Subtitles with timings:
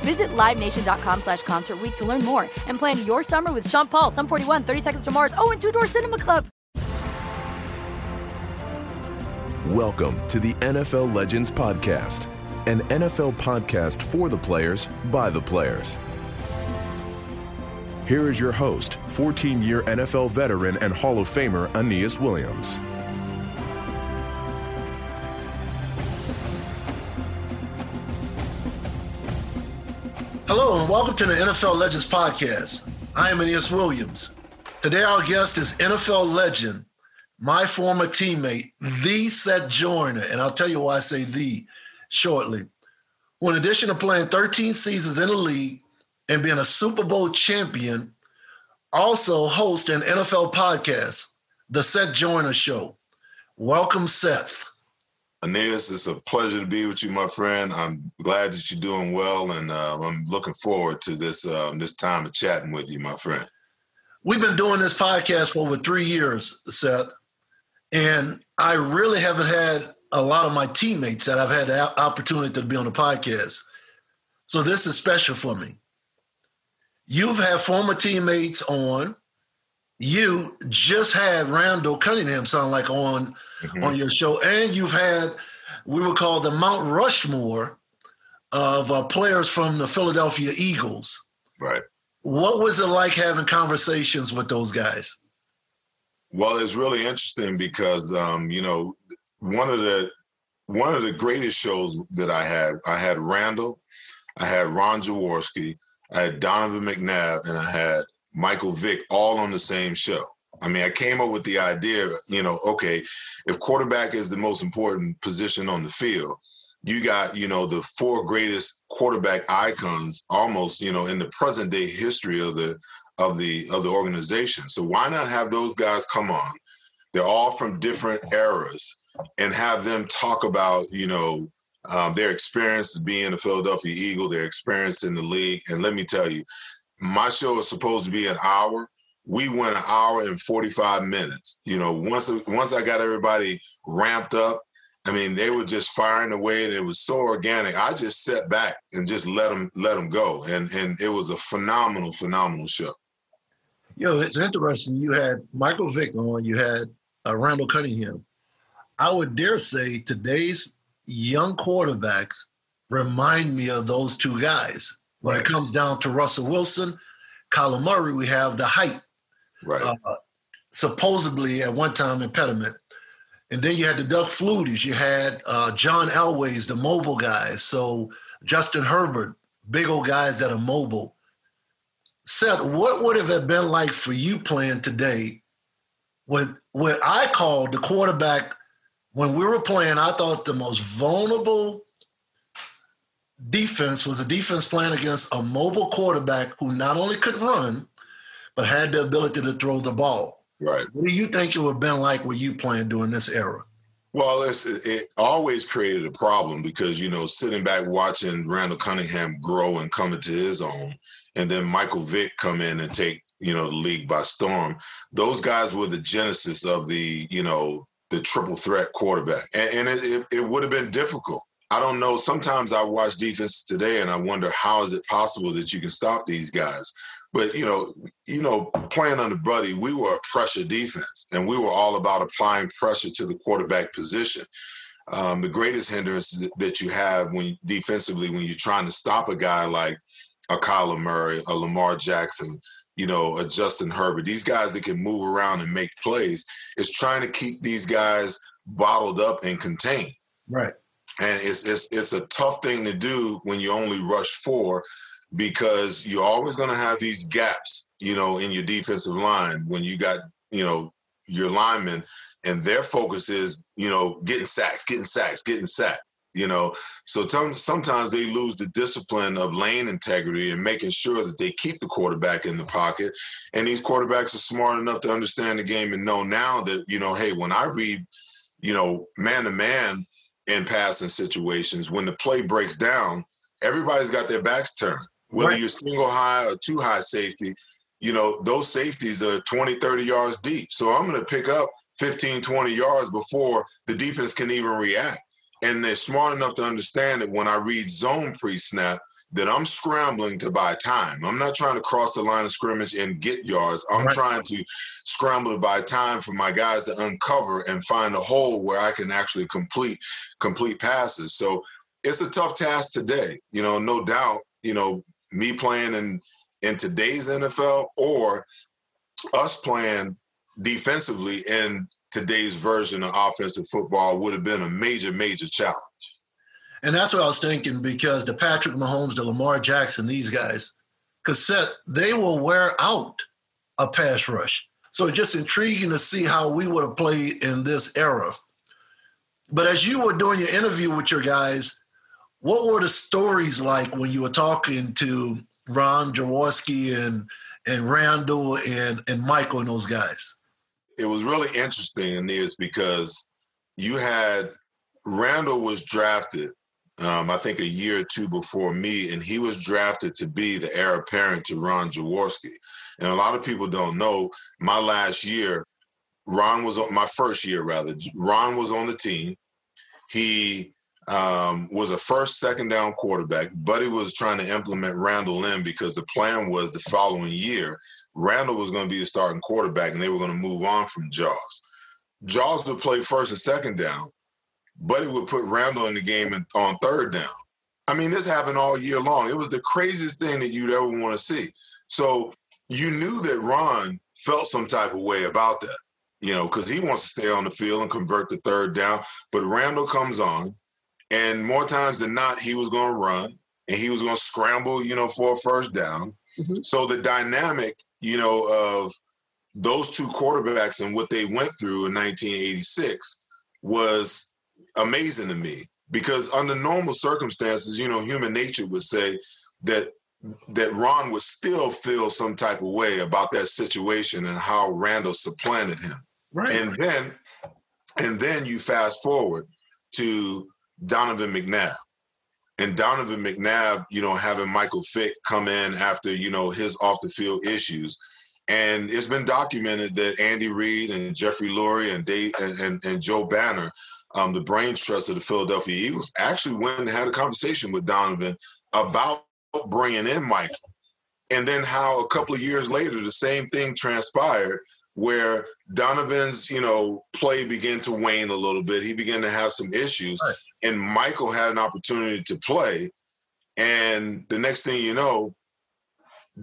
[0.00, 4.26] Visit LiveNation.com slash Concert to learn more and plan your summer with Sean Paul, Sum
[4.26, 6.46] 41, 30 Seconds to Mars, oh, and Two Door Cinema Club.
[9.66, 12.26] Welcome to the NFL Legends Podcast,
[12.66, 15.96] an NFL podcast for the players by the players.
[18.06, 22.80] Here is your host, 14 year NFL veteran and Hall of Famer Aeneas Williams.
[30.52, 32.90] Hello, and welcome to the NFL Legends Podcast.
[33.14, 34.34] I am Aeneas Williams.
[34.82, 36.84] Today, our guest is NFL legend,
[37.38, 40.24] my former teammate, the Seth Joyner.
[40.24, 41.64] And I'll tell you why I say the
[42.08, 42.66] shortly.
[43.38, 45.82] Who, in addition to playing 13 seasons in the league
[46.28, 48.12] and being a Super Bowl champion,
[48.92, 51.28] also hosts an NFL podcast,
[51.68, 52.96] The Seth Joyner Show.
[53.56, 54.68] Welcome, Seth.
[55.42, 57.72] Aeneas, it's a pleasure to be with you, my friend.
[57.72, 61.94] I'm glad that you're doing well, and uh, I'm looking forward to this um, this
[61.94, 63.48] time of chatting with you, my friend.
[64.22, 67.06] We've been doing this podcast for over three years, Seth,
[67.90, 72.52] and I really haven't had a lot of my teammates that I've had the opportunity
[72.54, 73.62] to be on the podcast.
[74.44, 75.76] So this is special for me.
[77.06, 79.16] You've had former teammates on.
[79.98, 83.84] You just had Randall Cunningham sound like on mm-hmm.
[83.84, 85.32] on your show, and you've had
[85.86, 87.78] we would call the Mount Rushmore
[88.52, 91.30] of uh, players from the Philadelphia Eagles.
[91.60, 91.82] Right.
[92.22, 95.18] What was it like having conversations with those guys?
[96.32, 98.94] Well, it's really interesting because um, you know
[99.40, 100.10] one of the
[100.66, 103.80] one of the greatest shows that I had, I had Randall,
[104.38, 105.76] I had Ron Jaworski,
[106.14, 110.24] I had Donovan McNabb, and I had Michael Vick all on the same show.
[110.62, 113.02] I mean, I came up with the idea, you know, okay,
[113.46, 116.36] if quarterback is the most important position on the field,
[116.82, 121.70] you got, you know, the four greatest quarterback icons almost, you know, in the present
[121.70, 122.78] day history of the
[123.18, 124.68] of the of the organization.
[124.68, 126.52] So why not have those guys come on?
[127.12, 128.96] They're all from different eras
[129.38, 131.50] and have them talk about, you know,
[131.88, 135.62] um, their experience being a Philadelphia Eagle, their experience in the league.
[135.68, 136.44] And let me tell you,
[137.00, 138.88] my show is supposed to be an hour
[139.26, 141.60] we went an hour and 45 minutes.
[141.64, 144.62] You know, once once I got everybody ramped up,
[145.06, 147.78] I mean, they were just firing away, and it was so organic.
[147.78, 151.30] I just sat back and just let them let them go, and and it was
[151.30, 152.92] a phenomenal, phenomenal show.
[153.96, 154.96] You know, it's interesting.
[154.96, 156.84] You had Michael Vick on, you had
[157.26, 158.24] uh, Randall Cunningham.
[158.98, 162.36] I would dare say today's young quarterbacks
[162.88, 165.02] remind me of those two guys.
[165.20, 165.44] When right.
[165.44, 166.98] it comes down to Russell Wilson,
[167.52, 169.00] Kyler Murray, we have the height
[169.64, 169.82] right?
[169.82, 170.14] Uh,
[170.72, 172.76] supposedly at one time impediment.
[173.50, 177.62] And then you had the Doug Fluties, you had uh, John Elway's, the mobile guys.
[177.64, 178.10] So
[178.44, 179.34] Justin Herbert,
[179.70, 181.16] big old guys that are mobile.
[182.26, 185.42] Seth, what would have it been like for you playing today
[186.26, 188.54] when when I called the quarterback
[189.12, 191.82] when we were playing, I thought the most vulnerable
[193.48, 197.88] defense was a defense playing against a mobile quarterback who not only could run,
[198.56, 200.44] but had the ability to throw the ball.
[200.60, 200.86] Right.
[200.92, 203.62] What do you think it would have been like with you playing during this era?
[204.12, 209.78] Well, it always created a problem because, you know, sitting back watching Randall Cunningham grow
[209.78, 210.94] and come into his own,
[211.36, 214.76] and then Michael Vick come in and take, you know, the league by storm.
[215.12, 219.48] Those guys were the genesis of the, you know, the triple threat quarterback.
[219.54, 221.42] And, and it, it, it would have been difficult.
[221.70, 222.16] I don't know.
[222.16, 225.90] Sometimes I watch defense today and I wonder how is it possible that you can
[225.90, 226.92] stop these guys?
[227.32, 227.92] But you know,
[228.26, 232.22] you know, playing under Buddy, we were a pressure defense, and we were all about
[232.22, 234.44] applying pressure to the quarterback position.
[235.12, 239.36] Um, the greatest hindrance that you have when defensively when you're trying to stop a
[239.36, 239.98] guy like
[240.50, 242.60] a Kyler Murray, a Lamar Jackson,
[242.96, 246.44] you know, a Justin Herbert, these guys that can move around and make plays,
[246.76, 250.12] is trying to keep these guys bottled up and contained.
[250.48, 250.74] Right.
[251.20, 254.82] And it's it's it's a tough thing to do when you only rush four
[255.36, 259.84] because you're always going to have these gaps, you know, in your defensive line when
[259.84, 260.92] you got, you know,
[261.26, 262.02] your linemen
[262.44, 266.02] and their focus is, you know, getting sacks, getting sacks, getting sacks,
[266.34, 266.74] you know.
[267.04, 271.52] So t- sometimes they lose the discipline of lane integrity and making sure that they
[271.52, 273.12] keep the quarterback in the pocket.
[273.54, 276.98] And these quarterbacks are smart enough to understand the game and know now that, you
[276.98, 278.04] know, hey, when I read,
[278.58, 280.04] you know, man to man
[280.48, 283.24] in passing situations, when the play breaks down,
[283.62, 285.60] everybody's got their backs turned whether right.
[285.60, 287.54] you're single high or two high safety,
[288.00, 290.72] you know, those safeties are 20, 30 yards deep.
[290.72, 291.68] So I'm going to pick up
[291.98, 295.20] 15, 20 yards before the defense can even react.
[295.62, 298.98] And they're smart enough to understand that when I read zone pre snap,
[299.32, 301.24] that I'm scrambling to buy time.
[301.24, 303.86] I'm not trying to cross the line of scrimmage and get yards.
[303.90, 304.14] I'm right.
[304.14, 304.64] trying to
[305.04, 308.90] scramble to buy time for my guys to uncover and find a hole where I
[308.90, 309.98] can actually complete
[310.40, 311.34] complete passes.
[311.34, 311.62] So
[312.02, 314.40] it's a tough task today, you know, no doubt.
[314.62, 316.20] You know, me playing in
[316.62, 318.46] in today's NFL or
[319.34, 320.16] us playing
[320.60, 325.76] defensively in today's version of offensive football would have been a major, major challenge.
[326.82, 330.72] And that's what I was thinking because the Patrick Mahomes, the Lamar Jackson, these guys,
[331.24, 333.20] cassette, they will wear out
[333.78, 334.66] a pass rush.
[334.92, 338.32] So it's just intriguing to see how we would have played in this era.
[339.52, 341.79] But as you were doing your interview with your guys,
[342.40, 345.38] what were the stories like when you were talking to
[345.68, 347.28] Ron Jaworski and
[347.66, 350.36] and Randall and and Michael and those guys?
[350.98, 353.26] It was really interesting, Aeneas, because
[353.76, 354.50] you had
[355.04, 356.50] Randall was drafted,
[356.98, 360.58] um, I think a year or two before me, and he was drafted to be
[360.58, 362.52] the heir apparent to Ron Jaworski.
[362.98, 365.66] And a lot of people don't know my last year,
[366.26, 367.94] Ron was on my first year rather.
[368.14, 369.36] Ron was on the team.
[370.10, 370.74] He
[371.10, 373.50] um, was a first, second down quarterback.
[373.52, 377.78] Buddy was trying to implement Randall in because the plan was the following year,
[378.14, 380.86] Randall was going to be the starting quarterback and they were going to move on
[380.86, 381.62] from Jaws.
[382.24, 384.10] Jaws would play first and second down.
[384.80, 387.28] Buddy would put Randall in the game on third down.
[387.88, 389.28] I mean, this happened all year long.
[389.28, 391.50] It was the craziest thing that you'd ever want to see.
[391.88, 392.32] So
[392.68, 395.78] you knew that Ron felt some type of way about that,
[396.20, 399.00] you know, because he wants to stay on the field and convert the third down.
[399.32, 400.54] But Randall comes on.
[401.10, 403.38] And more times than not, he was going to run
[403.68, 406.14] and he was going to scramble, you know, for a first down.
[406.38, 406.62] Mm-hmm.
[406.62, 408.92] So the dynamic, you know, of
[409.54, 413.20] those two quarterbacks and what they went through in 1986
[413.62, 414.32] was
[414.76, 419.18] amazing to me because under normal circumstances, you know, human nature would say
[419.64, 419.92] that
[420.48, 425.14] that Ron would still feel some type of way about that situation and how Randall
[425.14, 426.02] supplanted him.
[426.32, 426.52] Right.
[426.52, 427.14] And then
[427.98, 429.48] and then you fast forward
[429.92, 430.46] to
[430.86, 431.74] Donovan McNabb.
[432.58, 436.98] And Donovan McNabb, you know, having Michael Vick come in after, you know, his off
[437.00, 437.98] the field issues.
[438.48, 443.00] And it's been documented that Andy Reid and Jeffrey Lurie and Dave and, and, and
[443.00, 443.70] Joe Banner,
[444.14, 447.86] um, the brain trust of the Philadelphia Eagles, actually went and had a conversation with
[447.86, 448.36] Donovan
[448.74, 449.22] about
[449.68, 450.56] bringing in Michael.
[451.30, 454.60] And then how a couple of years later, the same thing transpired
[454.94, 458.82] where Donovan's, you know, play began to wane a little bit.
[458.82, 460.20] He began to have some issues.
[460.22, 462.90] Right and Michael had an opportunity to play.
[463.56, 465.34] And the next thing you know,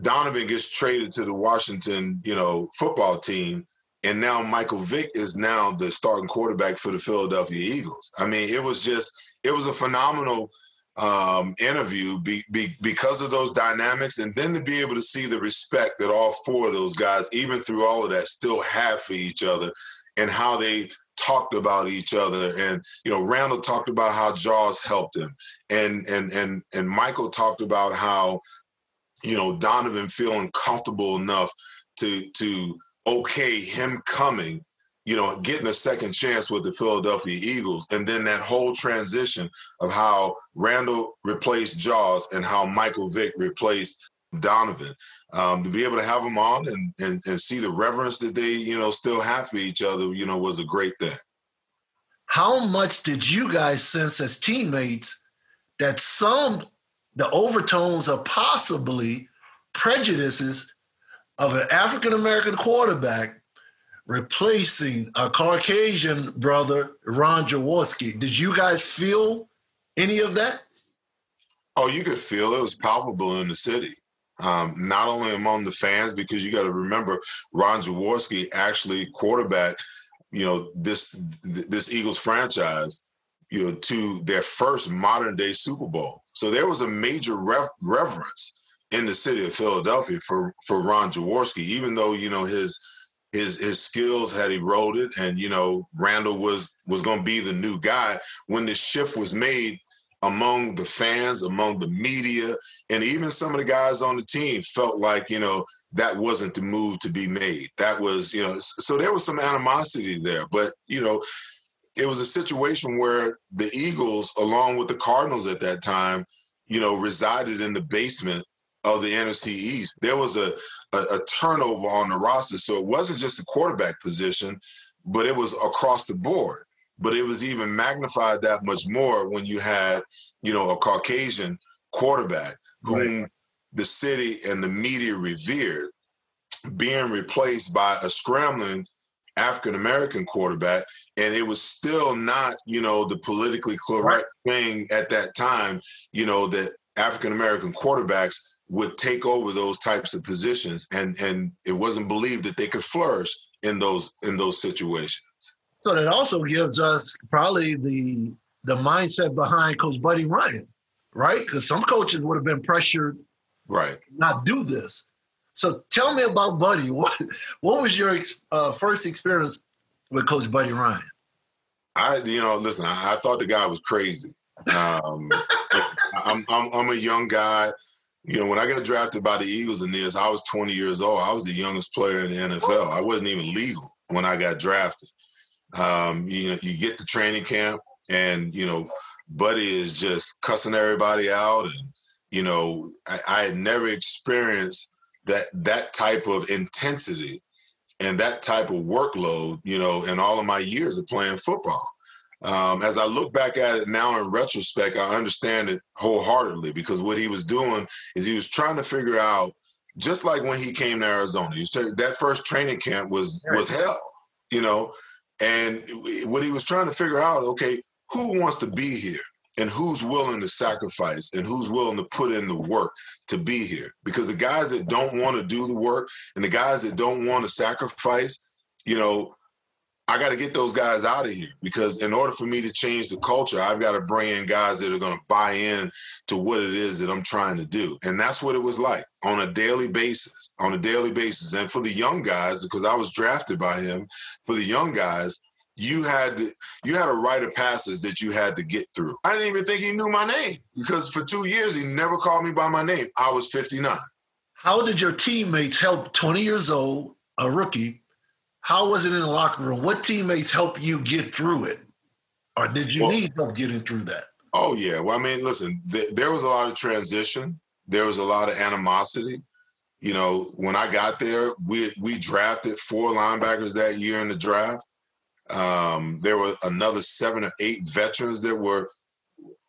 [0.02, 3.66] Donovan gets traded to the Washington, you know, football team.
[4.04, 8.12] And now Michael Vick is now the starting quarterback for the Philadelphia Eagles.
[8.18, 9.12] I mean, it was just,
[9.44, 10.52] it was a phenomenal
[10.98, 15.26] um, interview be, be, because of those dynamics, and then to be able to see
[15.26, 19.02] the respect that all four of those guys, even through all of that, still have
[19.02, 19.72] for each other,
[20.18, 22.52] and how they talked about each other.
[22.58, 25.36] And you know, Randall talked about how Jaws helped him,
[25.70, 28.40] and and and and Michael talked about how
[29.24, 31.52] you know Donovan feeling comfortable enough
[32.00, 34.64] to to okay him coming
[35.08, 39.50] you know, getting a second chance with the Philadelphia Eagles, and then that whole transition
[39.80, 44.94] of how Randall replaced Jaws and how Michael Vick replaced Donovan.
[45.34, 48.34] Um, to be able to have them on and, and, and see the reverence that
[48.34, 51.18] they, you know, still have for each other, you know, was a great thing.
[52.28, 55.22] How much did you guys sense as teammates
[55.80, 56.66] that some
[57.16, 59.28] the overtones are possibly
[59.74, 60.76] prejudices
[61.40, 63.42] of an African American quarterback
[64.08, 68.18] replacing a Caucasian brother, Ron Jaworski.
[68.18, 69.50] Did you guys feel
[69.98, 70.62] any of that?
[71.76, 73.94] Oh, you could feel it was palpable in the city.
[74.44, 77.20] Um, not only among the fans, because you got to remember
[77.54, 79.84] Ron Jaworski actually quarterbacked,
[80.32, 83.02] you know, this this Eagles franchise,
[83.52, 86.22] you know, to their first modern day Super Bowl.
[86.34, 91.10] So there was a major rev- reverence in the city of Philadelphia for for Ron
[91.10, 92.80] Jaworski, even though you know his
[93.32, 97.54] his his skills had eroded and you know Randall was was going to be the
[97.54, 99.80] new guy when the shift was made
[100.24, 102.56] among the fans among the media
[102.90, 106.54] and even some of the guys on the team felt like you know that wasn't
[106.56, 110.46] the move to be made that was you know so there was some animosity there
[110.52, 111.22] but you know
[111.96, 116.26] it was a situation where the Eagles along with the Cardinals at that time
[116.66, 118.44] you know resided in the basement
[118.84, 119.96] of the NFC East.
[120.02, 120.54] There was a,
[120.94, 122.58] a, a turnover on the roster.
[122.58, 124.60] So it wasn't just the quarterback position,
[125.06, 126.64] but it was across the board.
[127.00, 130.02] But it was even magnified that much more when you had,
[130.42, 131.58] you know, a Caucasian
[131.92, 133.32] quarterback whom right.
[133.74, 135.92] the city and the media revered
[136.76, 138.86] being replaced by a scrambling
[139.38, 140.84] African American quarterback,
[141.16, 144.54] and it was still not, you know, the politically correct right.
[144.54, 145.80] thing at that time,
[146.12, 148.38] you know, that African American quarterbacks
[148.70, 152.84] would take over those types of positions and and it wasn't believed that they could
[152.84, 153.30] flourish
[153.64, 155.22] in those in those situations
[155.88, 160.68] so that also gives us probably the the mindset behind coach buddy ryan
[161.18, 161.40] right?
[161.40, 163.18] Because some coaches would have been pressured
[163.68, 163.98] right.
[164.16, 165.06] not do this.
[165.54, 166.92] So tell me about buddy.
[166.92, 167.20] What
[167.62, 168.16] what was your
[168.52, 169.66] uh, first experience
[170.12, 171.02] with coach buddy ryan?
[171.96, 174.34] I you know listen i, I thought the guy was crazy.
[174.74, 175.30] Um,
[176.26, 177.72] I'm, I'm, I'm a young guy.
[178.24, 181.02] You know, when I got drafted by the Eagles in this, I was 20 years
[181.02, 181.22] old.
[181.22, 182.92] I was the youngest player in the NFL.
[182.92, 185.10] I wasn't even legal when I got drafted.
[185.78, 188.90] Um, you know, you get to training camp, and you know,
[189.30, 191.90] Buddy is just cussing everybody out, and
[192.32, 194.94] you know, I, I had never experienced
[195.26, 197.42] that that type of intensity
[198.00, 201.86] and that type of workload, you know, in all of my years of playing football.
[202.44, 207.02] Um, as I look back at it now in retrospect, I understand it wholeheartedly because
[207.02, 209.54] what he was doing is he was trying to figure out,
[209.98, 213.76] just like when he came to Arizona, he t- that first training camp was was
[213.76, 214.00] hell,
[214.52, 214.94] you know,
[215.42, 215.84] and
[216.26, 219.20] what he was trying to figure out, okay, who wants to be here?
[219.60, 221.32] And who's willing to sacrifice?
[221.34, 222.92] And who's willing to put in the work
[223.28, 223.90] to be here?
[224.04, 227.26] Because the guys that don't want to do the work and the guys that don't
[227.26, 228.48] want to sacrifice
[228.88, 229.36] you know
[230.10, 232.72] I got to get those guys out of here because in order for me to
[232.72, 235.92] change the culture, I've got to bring in guys that are going to buy in
[236.28, 237.98] to what it is that I'm trying to do.
[238.04, 241.54] And that's what it was like on a daily basis, on a daily basis.
[241.54, 244.08] And for the young guys, because I was drafted by him,
[244.46, 245.40] for the young guys,
[245.76, 246.54] you had to,
[246.86, 249.16] you had a rite of passage that you had to get through.
[249.26, 252.46] I didn't even think he knew my name because for two years he never called
[252.46, 253.08] me by my name.
[253.18, 253.96] I was 59.
[254.54, 258.02] How did your teammates help 20 years old, a rookie,
[258.68, 259.82] how was it in the locker room?
[259.82, 261.80] What teammates helped you get through it,
[262.58, 264.26] or did you well, need help getting through that?
[264.54, 265.00] Oh yeah.
[265.00, 267.58] Well, I mean, listen, th- there was a lot of transition.
[267.88, 269.42] There was a lot of animosity.
[270.02, 274.36] You know, when I got there, we we drafted four linebackers that year in the
[274.36, 274.84] draft.
[275.50, 278.90] Um, there were another seven or eight veterans that were,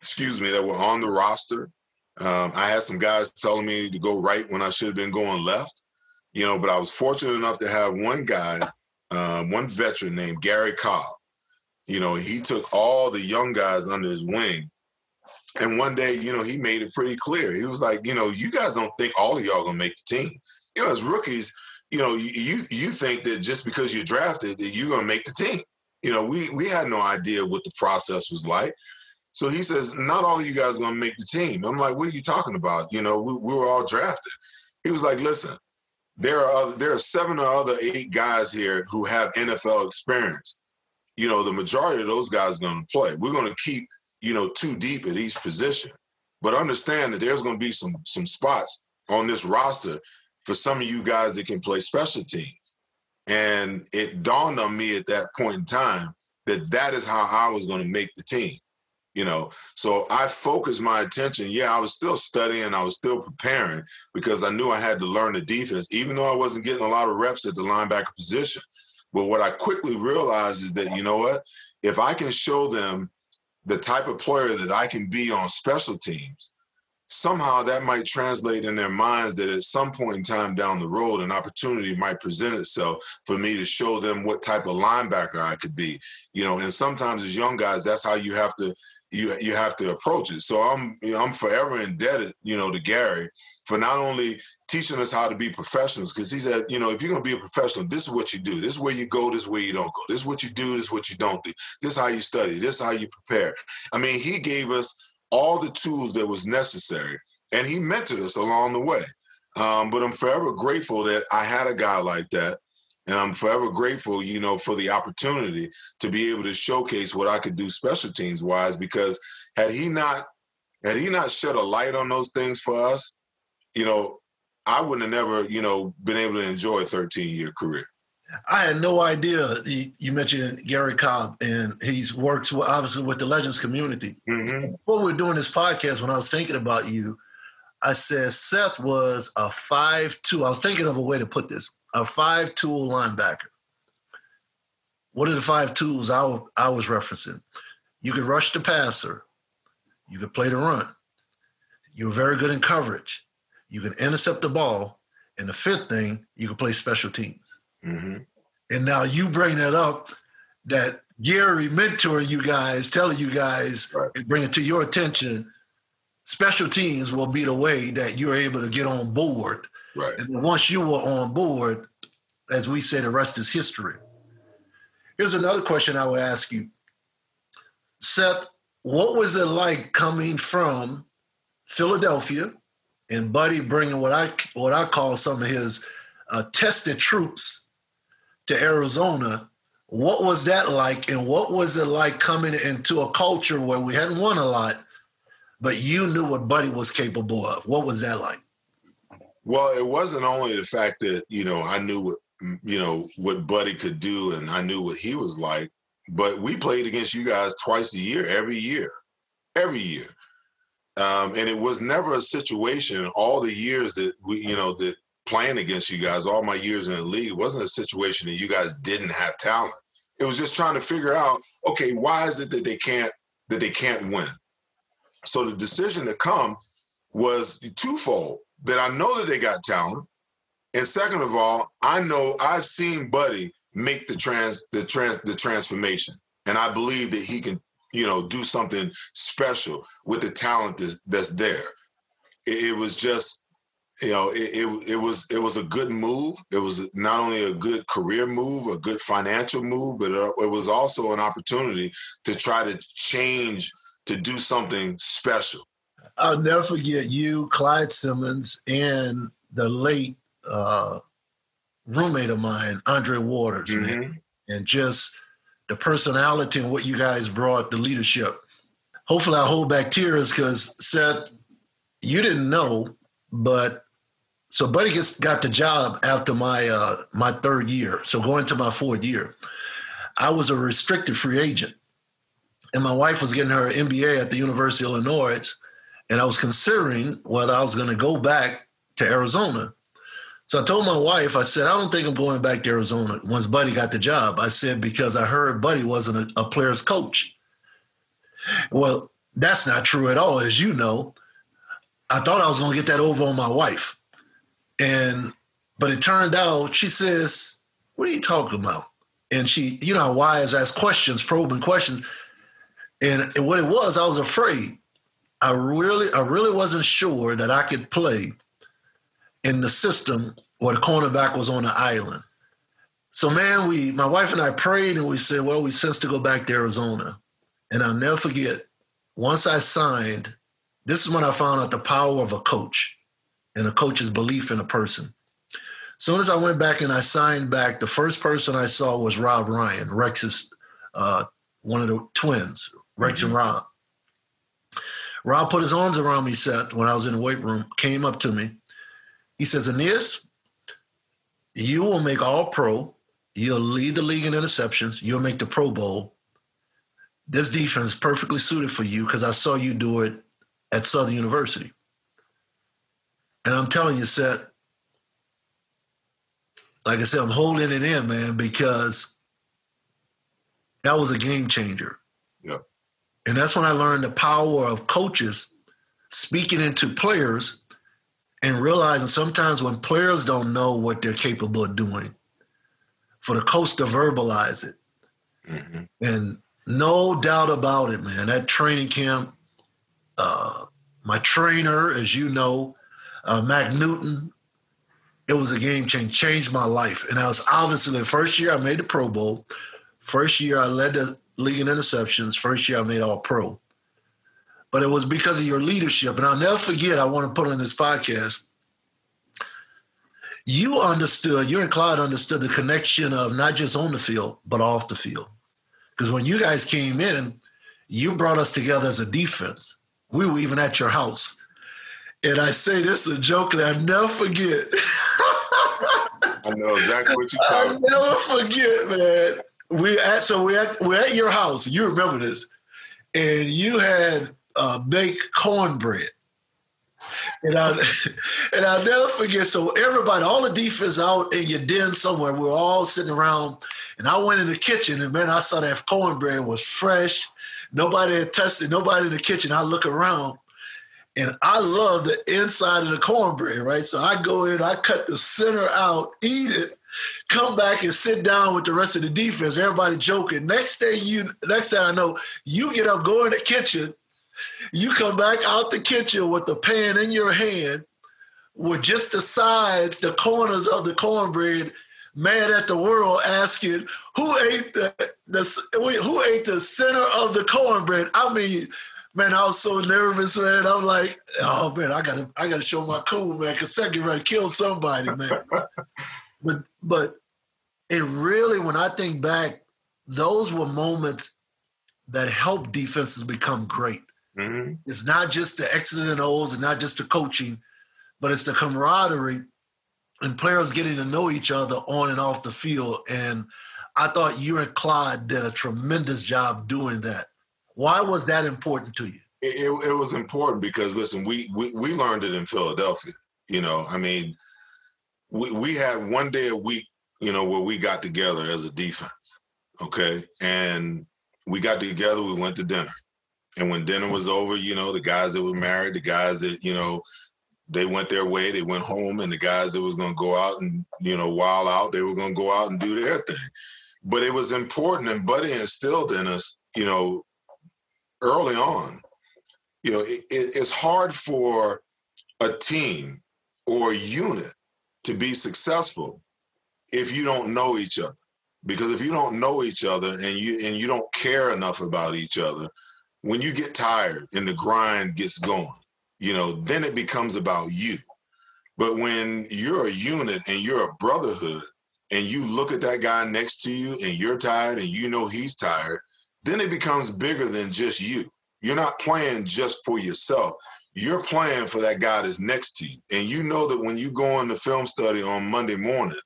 [0.01, 1.69] excuse me, that were on the roster.
[2.19, 5.09] Um, I had some guys telling me to go right when I should have been
[5.09, 5.83] going left.
[6.33, 8.59] You know, but I was fortunate enough to have one guy
[9.11, 11.05] um, one veteran named Gary Cobb.
[11.87, 14.69] You know, he took all the young guys under his wing.
[15.59, 17.55] And one day, you know, he made it pretty clear.
[17.55, 20.17] He was like, you know, you guys don't think all of y'all gonna make the
[20.17, 20.29] team.
[20.75, 21.51] You know, as rookies,
[21.89, 25.33] you know, you you think that just because you're drafted that you're gonna make the
[25.33, 25.59] team.
[26.03, 28.75] You know, we we had no idea what the process was like.
[29.33, 31.63] So he says, not all of you guys are to make the team.
[31.63, 32.87] I'm like, what are you talking about?
[32.91, 34.33] You know, we, we were all drafted.
[34.83, 35.55] He was like, listen,
[36.19, 40.59] there are other, there are seven or other eight guys here who have NFL experience.
[41.15, 43.15] You know, the majority of those guys are going to play.
[43.17, 43.87] We're going to keep,
[44.21, 45.91] you know, too deep at each position.
[46.41, 49.99] But understand that there's going to be some some spots on this roster
[50.41, 52.75] for some of you guys that can play special teams.
[53.27, 56.13] And it dawned on me at that point in time
[56.45, 58.57] that that is how I was going to make the team.
[59.19, 61.47] You know, so I focused my attention.
[61.49, 63.83] Yeah, I was still studying, I was still preparing
[64.13, 66.87] because I knew I had to learn the defense, even though I wasn't getting a
[66.87, 68.61] lot of reps at the linebacker position.
[69.11, 71.43] But what I quickly realized is that, you know what?
[71.83, 73.09] If I can show them
[73.65, 76.53] the type of player that I can be on special teams,
[77.09, 80.87] somehow that might translate in their minds that at some point in time down the
[80.87, 85.41] road, an opportunity might present itself for me to show them what type of linebacker
[85.41, 85.99] I could be.
[86.33, 88.73] You know, and sometimes as young guys, that's how you have to
[89.11, 90.41] you you have to approach it.
[90.41, 93.29] So I'm you know, I'm forever indebted, you know, to Gary
[93.65, 97.01] for not only teaching us how to be professionals, because he said, you know, if
[97.01, 98.59] you're gonna be a professional, this is what you do.
[98.59, 100.01] This is where you go, this is where you don't go.
[100.07, 101.51] This is what you do, this is what you don't do.
[101.81, 103.53] This is how you study, this is how you prepare.
[103.93, 104.99] I mean, he gave us
[105.31, 107.19] all the tools that was necessary,
[107.51, 109.01] and he mentored us along the way.
[109.59, 112.59] Um, but I'm forever grateful that I had a guy like that,
[113.09, 117.27] and I'm forever grateful, you know, for the opportunity to be able to showcase what
[117.27, 118.77] I could do special teams wise.
[118.77, 119.19] Because
[119.55, 120.27] had he not
[120.83, 123.13] had he not shed a light on those things for us,
[123.75, 124.19] you know,
[124.67, 127.85] I wouldn't have never, you know, been able to enjoy a 13 year career.
[128.47, 129.55] I had no idea.
[129.65, 134.17] You mentioned Gary Cobb, and he's worked obviously with the Legends community.
[134.29, 134.73] Mm-hmm.
[134.73, 137.17] Before we were doing this podcast, when I was thinking about you,
[137.81, 140.45] I said Seth was a five-two.
[140.45, 143.47] I was thinking of a way to put this: a five-tool linebacker.
[145.13, 147.41] What are the five tools I, I was referencing?
[148.01, 149.23] You could rush the passer.
[150.09, 150.87] You could play the run.
[151.93, 153.25] you're very good in coverage.
[153.69, 154.99] You can intercept the ball.
[155.37, 157.45] And the fifth thing, you can play special teams.
[157.85, 158.23] Mm-hmm.
[158.71, 160.09] And now you bring that up
[160.65, 164.11] that Gary mentor you guys, telling you guys, right.
[164.15, 165.51] and bring it to your attention.
[166.23, 169.67] Special teams will be the way that you're able to get on board.
[169.95, 170.17] Right.
[170.19, 171.87] And once you were on board,
[172.51, 173.95] as we say, the rest is history.
[175.17, 176.69] Here's another question I would ask you.
[178.01, 178.47] Seth,
[178.83, 181.05] what was it like coming from
[181.67, 182.53] Philadelphia
[183.09, 185.85] and Buddy bringing what I what I call some of his
[186.29, 187.69] uh, tested troops
[188.47, 189.49] to Arizona.
[189.87, 191.09] What was that like?
[191.09, 194.75] And what was it like coming into a culture where we hadn't won a lot,
[195.59, 197.65] but you knew what Buddy was capable of?
[197.65, 198.39] What was that like?
[199.49, 202.17] Well, it wasn't only the fact that, you know, I knew what,
[202.61, 205.71] you know, what Buddy could do and I knew what he was like,
[206.09, 208.91] but we played against you guys twice a year, every year,
[209.55, 210.05] every year.
[210.97, 214.95] Um, and it was never a situation all the years that we, you know, that
[215.25, 218.47] playing against you guys all my years in the league wasn't a situation that you
[218.47, 219.73] guys didn't have talent.
[220.19, 223.11] It was just trying to figure out, okay, why is it that they can't
[223.47, 224.27] that they can't win?
[225.25, 226.55] So the decision to come
[227.13, 228.41] was twofold.
[228.63, 230.07] That I know that they got talent,
[230.73, 235.35] and second of all, I know I've seen Buddy make the trans the trans the
[235.35, 236.13] transformation,
[236.45, 237.59] and I believe that he can,
[237.93, 241.63] you know, do something special with the talent that's, that's there.
[242.45, 243.41] It, it was just
[244.01, 246.37] you know, it, it, it was it was a good move.
[246.51, 250.49] It was not only a good career move, a good financial move, but uh, it
[250.49, 251.91] was also an opportunity
[252.23, 253.71] to try to change
[254.05, 255.61] to do something special.
[256.19, 260.99] I'll never forget you, Clyde Simmons, and the late uh,
[261.87, 263.99] roommate of mine, Andre Waters, mm-hmm.
[263.99, 265.15] man, and just
[265.69, 268.39] the personality and what you guys brought, the leadership.
[269.07, 271.31] Hopefully, I hold back tears because Seth,
[272.01, 272.95] you didn't know,
[273.31, 273.83] but
[274.49, 278.01] so Buddy gets got the job after my uh, my third year.
[278.03, 279.35] So going to my fourth year,
[280.17, 281.75] I was a restricted free agent,
[282.73, 285.53] and my wife was getting her MBA at the University of Illinois,
[286.09, 288.67] and I was considering whether I was going to go back
[288.97, 289.73] to Arizona.
[290.45, 293.21] So I told my wife, I said, I don't think I'm going back to Arizona
[293.23, 294.39] once Buddy got the job.
[294.39, 297.35] I said because I heard Buddy wasn't a, a player's coach.
[298.71, 301.13] Well, that's not true at all, as you know.
[302.09, 303.99] I thought I was going to get that over on my wife.
[304.79, 305.31] And
[305.77, 307.59] but it turned out she says,
[307.95, 308.85] What are you talking about?
[309.29, 312.03] And she, you know, wives ask questions, probing questions.
[313.01, 314.78] And, and what it was, I was afraid.
[315.41, 318.31] I really, I really wasn't sure that I could play
[319.43, 322.23] in the system where the cornerback was on the island.
[323.11, 326.07] So man, we my wife and I prayed and we said, well, we sense to
[326.07, 327.19] go back to Arizona.
[327.71, 328.65] And I'll never forget,
[329.15, 330.29] once I signed,
[330.85, 332.97] this is when I found out the power of a coach
[333.55, 335.13] and a coach's belief in a person.
[335.53, 338.97] As soon as I went back and I signed back, the first person I saw
[338.97, 340.49] was Rob Ryan, Rex's
[340.93, 341.25] uh,
[341.61, 343.27] one of the twins, Rex mm-hmm.
[343.27, 343.65] and Rob.
[345.25, 348.05] Rob put his arms around me, Seth, when I was in the weight room, came
[348.05, 348.51] up to me.
[349.37, 350.27] He says, Aeneas,
[351.53, 352.95] you will make all pro.
[353.35, 355.01] You'll lead the league in interceptions.
[355.01, 356.15] You'll make the Pro Bowl.
[357.27, 360.13] This defense is perfectly suited for you because I saw you do it
[360.71, 361.71] at Southern University.
[363.45, 364.45] And I'm telling you, Seth,
[366.85, 369.15] like I said, I'm holding it in, man, because
[370.83, 371.99] that was a game changer.
[373.25, 375.53] And that's when I learned the power of coaches
[376.09, 377.63] speaking into players
[378.41, 382.15] and realizing sometimes when players don't know what they're capable of doing,
[383.19, 384.75] for the coach to verbalize it.
[385.47, 385.83] Mm-hmm.
[386.01, 389.35] And no doubt about it, man, that training camp,
[390.17, 390.65] uh,
[391.03, 392.75] my trainer, as you know,
[393.25, 394.31] uh, Mac Newton,
[395.27, 397.07] it was a game change, changed my life.
[397.09, 399.45] And I was obviously the first year I made the Pro Bowl.
[399.99, 402.37] First year I led the league in interceptions.
[402.37, 403.59] First year I made all pro.
[404.71, 406.17] But it was because of your leadership.
[406.17, 408.43] And I'll never forget, I want to put on this podcast.
[410.45, 414.61] You understood, you and Clyde understood the connection of not just on the field, but
[414.61, 415.27] off the field.
[415.91, 417.39] Because when you guys came in,
[417.87, 419.77] you brought us together as a defense.
[420.11, 421.37] We were even at your house.
[422.23, 424.67] And I say this is a joke that I never forget.
[426.45, 427.91] I know exactly what you're talking about.
[427.91, 431.67] I never forget, man we at so we at we're at your house.
[431.67, 432.47] You remember this,
[433.13, 436.09] and you had uh, baked cornbread.
[437.43, 437.71] And I
[438.53, 439.47] and I'll never forget.
[439.47, 443.57] So everybody, all the defense out in your den somewhere, we were all sitting around,
[443.97, 447.27] and I went in the kitchen, and man, I saw that cornbread was fresh.
[447.71, 448.69] Nobody had touched it.
[448.69, 449.51] Nobody in the kitchen.
[449.51, 450.39] I look around,
[451.15, 453.85] and I love the inside of the cornbread, right?
[453.85, 456.78] So I go in, I cut the center out, eat it,
[457.29, 459.57] come back and sit down with the rest of the defense.
[459.57, 460.45] Everybody joking.
[460.45, 463.93] Next thing you, next thing I know, you get up, go in the kitchen.
[464.71, 467.83] You come back out the kitchen with the pan in your hand,
[468.55, 471.71] with just the sides, the corners of the cornbread,
[472.15, 474.93] mad at the world, asking who ate the,
[475.27, 478.09] the who ate the center of the cornbread.
[478.13, 478.67] I mean,
[479.13, 480.65] man, I was so nervous, man.
[480.65, 484.23] I'm like, oh man, I gotta, I gotta show my cool, man, because second ready
[484.23, 485.31] kill somebody, man.
[486.41, 487.15] but but
[487.89, 489.61] it really, when I think back,
[490.07, 491.31] those were moments
[492.09, 494.01] that helped defenses become great.
[494.37, 494.73] Mm-hmm.
[494.85, 497.59] It's not just the X's and O's and not just the coaching,
[498.19, 499.43] but it's the camaraderie
[500.21, 503.01] and players getting to know each other on and off the field.
[503.09, 503.45] And
[503.95, 507.27] I thought you and Clyde did a tremendous job doing that.
[507.75, 509.19] Why was that important to you?
[509.41, 513.13] It, it, it was important because listen, we, we we learned it in Philadelphia.
[513.47, 514.35] You know, I mean,
[515.31, 516.87] we, we had one day a week,
[517.21, 519.41] you know, where we got together as a defense.
[519.81, 520.23] Okay.
[520.41, 521.05] And
[521.47, 522.91] we got together, we went to dinner.
[523.57, 526.63] And when dinner was over, you know, the guys that were married, the guys that,
[526.63, 527.01] you know,
[527.67, 530.61] they went their way, they went home, and the guys that was gonna go out
[530.61, 533.35] and, you know, while out, they were gonna go out and do their thing.
[534.03, 537.23] But it was important and Buddy instilled in us, you know,
[538.21, 539.01] early on,
[539.83, 541.81] you know, it, it, it's hard for
[542.39, 543.21] a team
[543.67, 544.53] or a unit
[545.09, 546.21] to be successful
[546.91, 548.13] if you don't know each other.
[548.65, 552.15] Because if you don't know each other and you and you don't care enough about
[552.15, 552.67] each other
[553.21, 555.67] when you get tired and the grind gets going
[556.19, 557.95] you know then it becomes about you.
[558.77, 561.63] But when you're a unit and you're a brotherhood
[562.11, 565.27] and you look at that guy next to you and you're tired and you know
[565.27, 566.01] he's tired
[566.43, 568.23] then it becomes bigger than just you.
[568.61, 570.55] You're not playing just for yourself
[570.93, 572.97] you're playing for that guy that's next to you.
[573.11, 576.19] And you know that when you go the film study on Monday morning,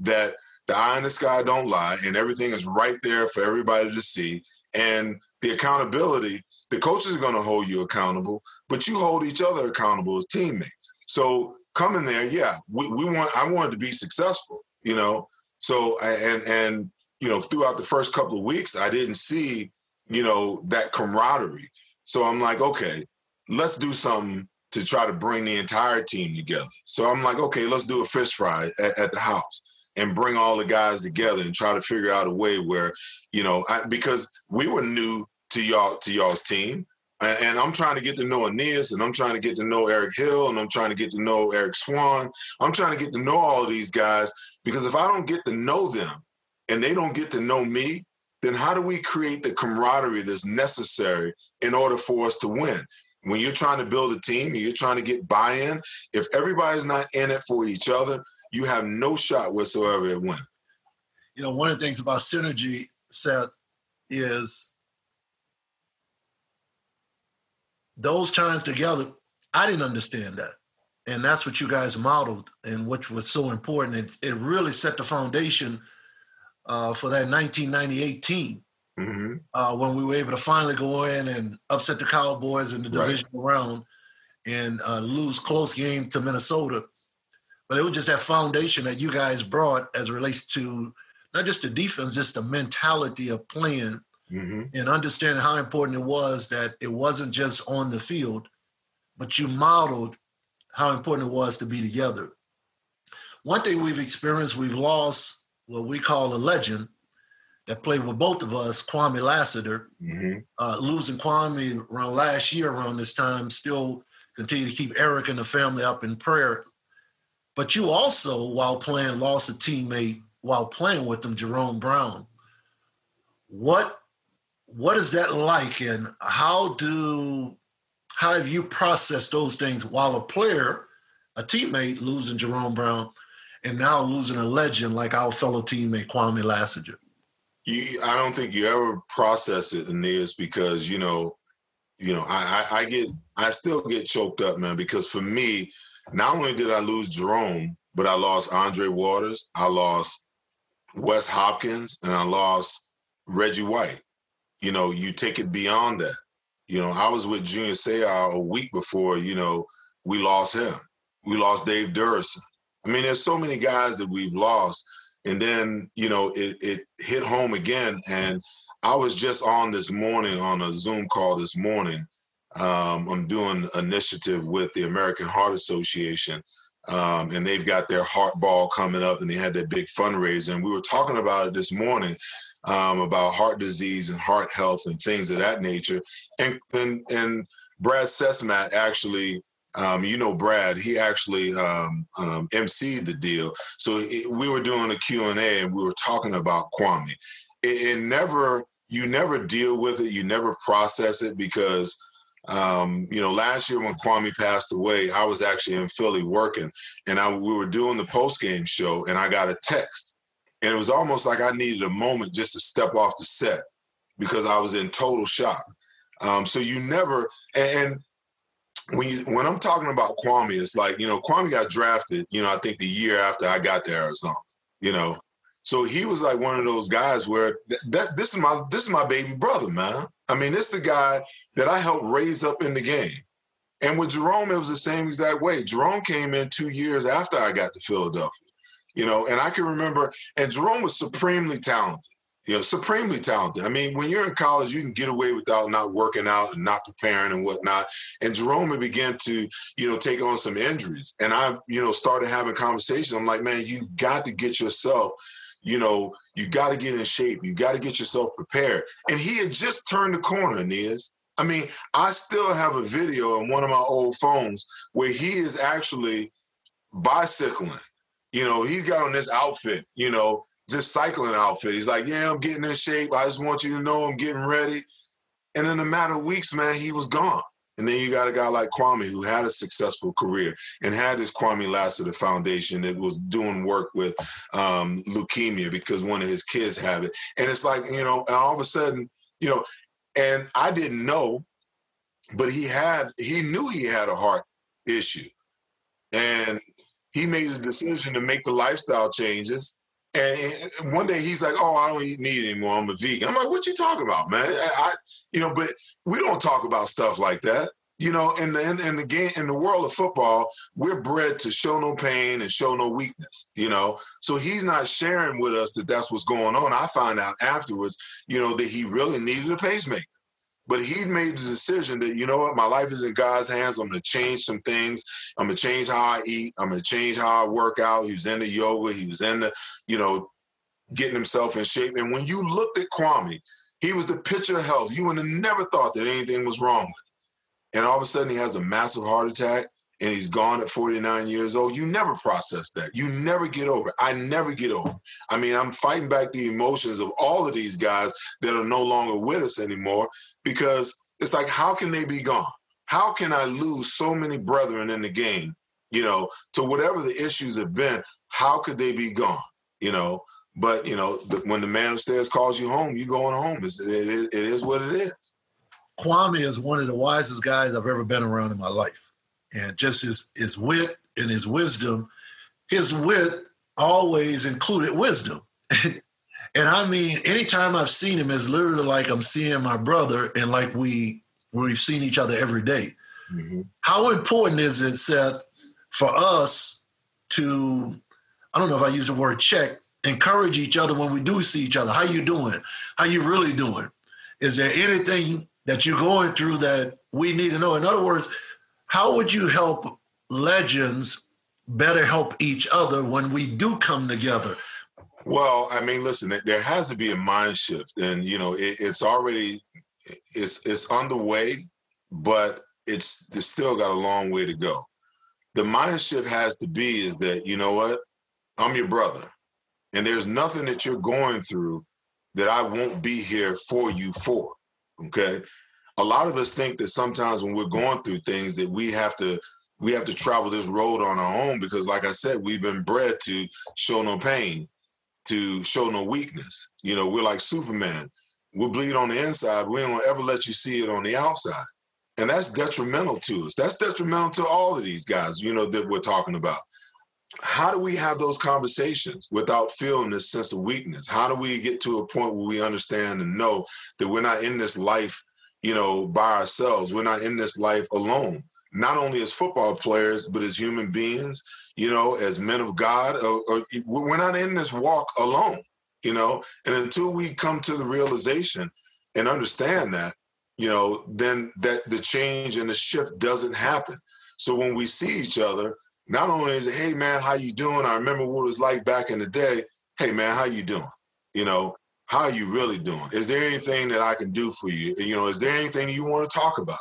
[0.00, 0.34] that
[0.66, 4.02] the eye in the sky don't lie and everything is right there for everybody to
[4.02, 4.42] see.
[4.74, 9.42] And the accountability, the coaches are going to hold you accountable, but you hold each
[9.42, 10.94] other accountable as teammates.
[11.06, 15.28] So coming there, yeah, we, we want, I wanted to be successful, you know?
[15.58, 19.70] So, and, and, you know, throughout the first couple of weeks, I didn't see,
[20.08, 21.68] you know, that camaraderie.
[22.04, 23.04] So I'm like, okay,
[23.50, 26.64] let's do something to try to bring the entire team together.
[26.84, 29.62] So I'm like, okay, let's do a fish fry at, at, the house
[29.96, 32.92] and bring all the guys together and try to figure out a way where,
[33.32, 36.86] you know, I, because we were new to y'all to y'all's team.
[37.22, 39.88] And, I'm trying to get to know Aeneas and I'm trying to get to know
[39.88, 42.30] Eric Hill and I'm trying to get to know Eric Swan.
[42.62, 44.32] I'm trying to get to know all these guys
[44.64, 46.24] because if I don't get to know them
[46.70, 48.04] and they don't get to know me,
[48.40, 52.80] then how do we create the camaraderie that's necessary in order for us to win?
[53.24, 55.80] When you're trying to build a team and you're trying to get buy-in,
[56.12, 60.38] if everybody's not in it for each other, you have no shot whatsoever at winning.
[61.34, 63.50] You know, one of the things about synergy, Seth,
[64.08, 64.72] is
[67.96, 69.12] those times together,
[69.52, 70.52] I didn't understand that.
[71.06, 73.96] And that's what you guys modeled and which was so important.
[73.96, 75.80] It, it really set the foundation
[76.66, 78.62] uh, for that 1998 team
[79.00, 79.32] mm-hmm.
[79.54, 82.88] uh, when we were able to finally go in and upset the Cowboys in the
[82.88, 83.54] divisional right.
[83.54, 83.84] round
[84.46, 86.84] and uh, lose close game to Minnesota.
[87.68, 90.92] But it was just that foundation that you guys brought as relates to
[91.34, 94.62] not just the defense, just the mentality of playing mm-hmm.
[94.74, 98.48] and understanding how important it was that it wasn't just on the field,
[99.16, 100.16] but you modeled
[100.72, 102.32] how important it was to be together.
[103.42, 106.88] One thing we've experienced, we've lost what we call a legend
[107.66, 109.90] that played with both of us, Kwame Lassiter.
[110.02, 110.38] Mm-hmm.
[110.58, 114.02] Uh, losing Kwame around last year around this time, still
[114.36, 116.64] continue to keep Eric and the family up in prayer.
[117.56, 122.26] But you also, while playing, lost a teammate while playing with them, Jerome Brown.
[123.48, 123.98] What
[124.66, 127.56] what is that like, and how do
[128.08, 130.86] how have you processed those things while a player,
[131.36, 133.10] a teammate, losing Jerome Brown,
[133.64, 136.98] and now losing a legend like our fellow teammate Kwame Lassiter?
[137.70, 141.36] You, I don't think you ever process it, in this because you know,
[141.98, 145.70] you know, I, I, I get, I still get choked up, man, because for me,
[146.12, 150.24] not only did I lose Jerome, but I lost Andre Waters, I lost
[150.96, 152.82] Wes Hopkins, and I lost
[153.26, 154.02] Reggie White.
[154.60, 156.16] You know, you take it beyond that.
[156.68, 159.66] You know, I was with Junior Seau a week before, you know,
[160.04, 160.74] we lost him.
[161.24, 162.40] We lost Dave Duerson.
[162.86, 164.84] I mean, there's so many guys that we've lost.
[165.24, 167.98] And then, you know, it, it hit home again.
[168.08, 168.42] And
[168.82, 172.04] I was just on this morning on a Zoom call this morning.
[172.58, 176.42] Um, I'm doing initiative with the American Heart Association.
[176.88, 180.54] Um, and they've got their heart ball coming up and they had that big fundraiser.
[180.54, 182.16] And we were talking about it this morning
[182.64, 186.00] um, about heart disease and heart health and things of that nature.
[186.38, 187.46] And and, and
[187.80, 189.42] Brad sesmat actually,
[189.76, 193.52] um, you know Brad, he actually um, um, emceed the deal.
[193.78, 197.12] So it, we were doing a Q&A and we were talking about Kwame.
[197.62, 201.96] It, it, never, you never deal with it, you never process it because
[202.48, 206.72] um, you know, last year when Kwame passed away, I was actually in Philly working,
[207.06, 210.14] and I, we were doing the post game show, and I got a text
[210.62, 213.60] and it was almost like I needed a moment just to step off the set
[214.18, 215.64] because I was in total shock.
[216.20, 217.98] Um, so you never and
[218.92, 222.26] when you when I'm talking about Kwame, it's like you know Kwame got drafted.
[222.30, 224.34] You know, I think the year after I got to Arizona.
[224.80, 225.18] You know,
[225.62, 228.84] so he was like one of those guys where th- that this is my this
[228.84, 230.06] is my baby brother, man.
[230.28, 231.20] I mean, this is the guy
[231.56, 233.10] that I helped raise up in the game.
[233.82, 235.62] And with Jerome, it was the same exact way.
[235.62, 238.50] Jerome came in two years after I got to Philadelphia
[238.94, 242.12] you know, and I can remember, and Jerome was supremely talented,
[242.50, 243.64] you know, supremely talented.
[243.64, 246.64] I mean, when you're in college, you can get away without not working out and
[246.64, 247.86] not preparing and whatnot.
[248.22, 251.14] And Jerome began to, you know, take on some injuries.
[251.20, 253.12] And I, you know, started having conversations.
[253.12, 255.12] I'm like, man, you got to get yourself,
[255.62, 257.38] you know, you got to get in shape.
[257.44, 258.82] You got to get yourself prepared.
[259.08, 261.12] And he had just turned the corner, Aeneas.
[261.38, 265.38] I mean, I still have a video on one of my old phones where he
[265.38, 266.32] is actually
[266.92, 267.78] bicycling
[268.32, 271.72] you know, he's got on this outfit, you know, just cycling outfit.
[271.72, 273.14] He's like, yeah, I'm getting in shape.
[273.14, 274.82] I just want you to know I'm getting ready.
[275.54, 277.42] And in a matter of weeks, man, he was gone.
[277.78, 281.18] And then you got a guy like Kwame who had a successful career and had
[281.18, 284.14] this Kwame Lassiter Foundation that was doing work with
[284.52, 287.12] um, leukemia because one of his kids have it.
[287.38, 289.08] And it's like, you know, and all of a sudden,
[289.40, 289.64] you know,
[290.18, 291.42] and I didn't know,
[292.36, 294.44] but he had, he knew he had a heart
[294.86, 295.28] issue.
[296.12, 296.60] And
[297.12, 299.74] he made a decision to make the lifestyle changes.
[300.14, 302.76] And one day he's like, "Oh, I don't eat meat anymore.
[302.76, 304.94] I'm a vegan." I'm like, "What you talking about, man?" I,
[305.32, 305.70] you know, but
[306.04, 307.70] we don't talk about stuff like that.
[307.98, 311.38] You know, in the in, in the game in the world of football, we're bred
[311.40, 313.48] to show no pain and show no weakness.
[313.54, 316.72] You know, so he's not sharing with us that that's what's going on.
[316.72, 317.96] I find out afterwards,
[318.26, 320.02] you know, that he really needed a pacemaker.
[320.70, 323.78] But he made the decision that, you know what, my life is in God's hands.
[323.78, 325.02] I'm going to change some things.
[325.36, 326.54] I'm going to change how I eat.
[326.60, 328.06] I'm going to change how I work out.
[328.06, 328.92] He was into yoga.
[328.92, 329.52] He was into,
[329.88, 330.30] you know,
[330.94, 331.96] getting himself in shape.
[331.96, 333.40] And when you looked at Kwame,
[333.80, 334.96] he was the picture of health.
[334.96, 337.80] You would have never thought that anything was wrong with him.
[337.80, 339.66] And all of a sudden, he has a massive heart attack
[340.00, 342.90] and he's gone at 49 years old, you never process that.
[342.94, 343.94] You never get over it.
[343.98, 344.96] I never get over it.
[345.30, 348.82] I mean, I'm fighting back the emotions of all of these guys that are no
[348.82, 350.08] longer with us anymore
[350.44, 352.50] because it's like, how can they be gone?
[352.86, 355.54] How can I lose so many brethren in the game,
[355.90, 358.02] you know, to whatever the issues have been?
[358.28, 359.38] How could they be gone,
[359.80, 360.24] you know?
[360.56, 363.58] But, you know, the, when the man upstairs calls you home, you going home.
[363.62, 365.14] It's, it, it is what it is.
[366.00, 369.12] Kwame is one of the wisest guys I've ever been around in my life.
[369.52, 372.08] And just his, his wit and his wisdom,
[372.68, 373.44] his wit
[373.76, 375.42] always included wisdom.
[376.54, 380.50] and I mean, anytime I've seen him, it's literally like I'm seeing my brother and
[380.50, 382.94] like we we've seen each other every day.
[383.32, 383.62] Mm-hmm.
[383.80, 385.42] How important is it, Seth,
[385.90, 386.82] for us
[387.30, 388.00] to,
[388.54, 391.42] I don't know if I use the word check, encourage each other when we do
[391.42, 391.92] see each other.
[391.92, 392.60] How you doing?
[392.96, 393.88] How you really doing?
[394.40, 397.74] Is there anything that you're going through that we need to know?
[397.74, 398.34] In other words,
[398.86, 399.98] how would you help
[400.30, 401.26] legends
[401.68, 404.56] better help each other when we do come together?
[405.24, 408.76] Well, I mean, listen, there has to be a mind shift, and you know, it,
[408.80, 409.62] it's already
[410.34, 411.66] it's it's underway,
[412.10, 414.82] but it's it's still got a long way to go.
[415.54, 418.00] The mind shift has to be is that you know what,
[418.58, 419.26] I'm your brother,
[419.92, 421.84] and there's nothing that you're going through
[422.34, 424.52] that I won't be here for you for.
[425.06, 425.42] Okay,
[425.98, 429.16] a lot of us think that sometimes when we're going through things that we have
[429.16, 429.38] to
[429.80, 432.82] we have to travel this road on our own because like i said we've been
[432.82, 434.68] bred to show no pain
[435.30, 436.68] to show no weakness.
[436.82, 438.10] You know we're like superman.
[438.54, 441.64] We'll bleed on the inside we don't ever let you see it on the outside.
[442.18, 443.54] And that's detrimental to us.
[443.54, 446.58] That's detrimental to all of these guys you know that we're talking about.
[447.42, 451.08] How do we have those conversations without feeling this sense of weakness?
[451.08, 453.64] How do we get to a point where we understand and know
[453.98, 455.22] that we're not in this life
[455.62, 456.94] you know, by ourselves.
[456.94, 458.42] We're not in this life alone.
[458.72, 461.42] Not only as football players, but as human beings,
[461.80, 463.16] you know, as men of God.
[463.16, 465.62] Or, or we're not in this walk alone,
[466.04, 466.42] you know.
[466.66, 468.70] And until we come to the realization
[469.14, 470.12] and understand that,
[470.58, 473.96] you know, then that the change and the shift doesn't happen.
[474.36, 475.74] So when we see each other,
[476.06, 477.86] not only is it, hey man, how you doing?
[477.86, 479.62] I remember what it was like back in the day.
[479.98, 480.84] Hey man, how you doing?
[481.32, 483.08] You know, how are you really doing?
[483.12, 484.94] Is there anything that I can do for you?
[484.98, 486.76] You know, is there anything you want to talk about?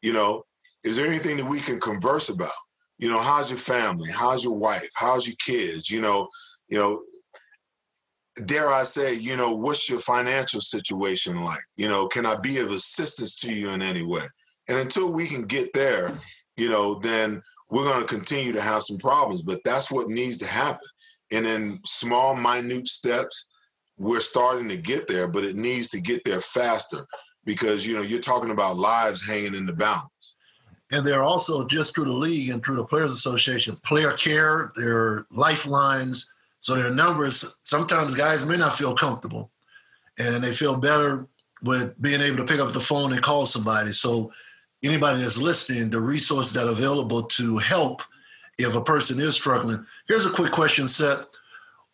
[0.00, 0.44] You know,
[0.84, 2.52] is there anything that we can converse about?
[2.98, 4.10] You know, how's your family?
[4.10, 4.88] How's your wife?
[4.94, 5.90] How's your kids?
[5.90, 6.28] You know,
[6.68, 7.02] you know,
[8.46, 11.62] dare I say, you know, what's your financial situation like?
[11.76, 14.24] You know, can I be of assistance to you in any way?
[14.68, 16.12] And until we can get there,
[16.56, 19.42] you know, then we're going to continue to have some problems.
[19.42, 20.88] But that's what needs to happen.
[21.32, 23.46] And in small, minute steps,
[23.96, 27.06] we're starting to get there, but it needs to get there faster
[27.44, 30.36] because you know you're talking about lives hanging in the balance.
[30.90, 35.26] And they're also just through the league and through the Players Association, player care, their
[35.30, 36.30] lifelines.
[36.60, 37.58] So their numbers.
[37.62, 39.50] Sometimes guys may not feel comfortable,
[40.18, 41.26] and they feel better
[41.62, 43.92] with being able to pick up the phone and call somebody.
[43.92, 44.32] So
[44.82, 48.02] anybody that's listening, the resources that are available to help
[48.58, 49.84] if a person is struggling.
[50.08, 51.26] Here's a quick question Seth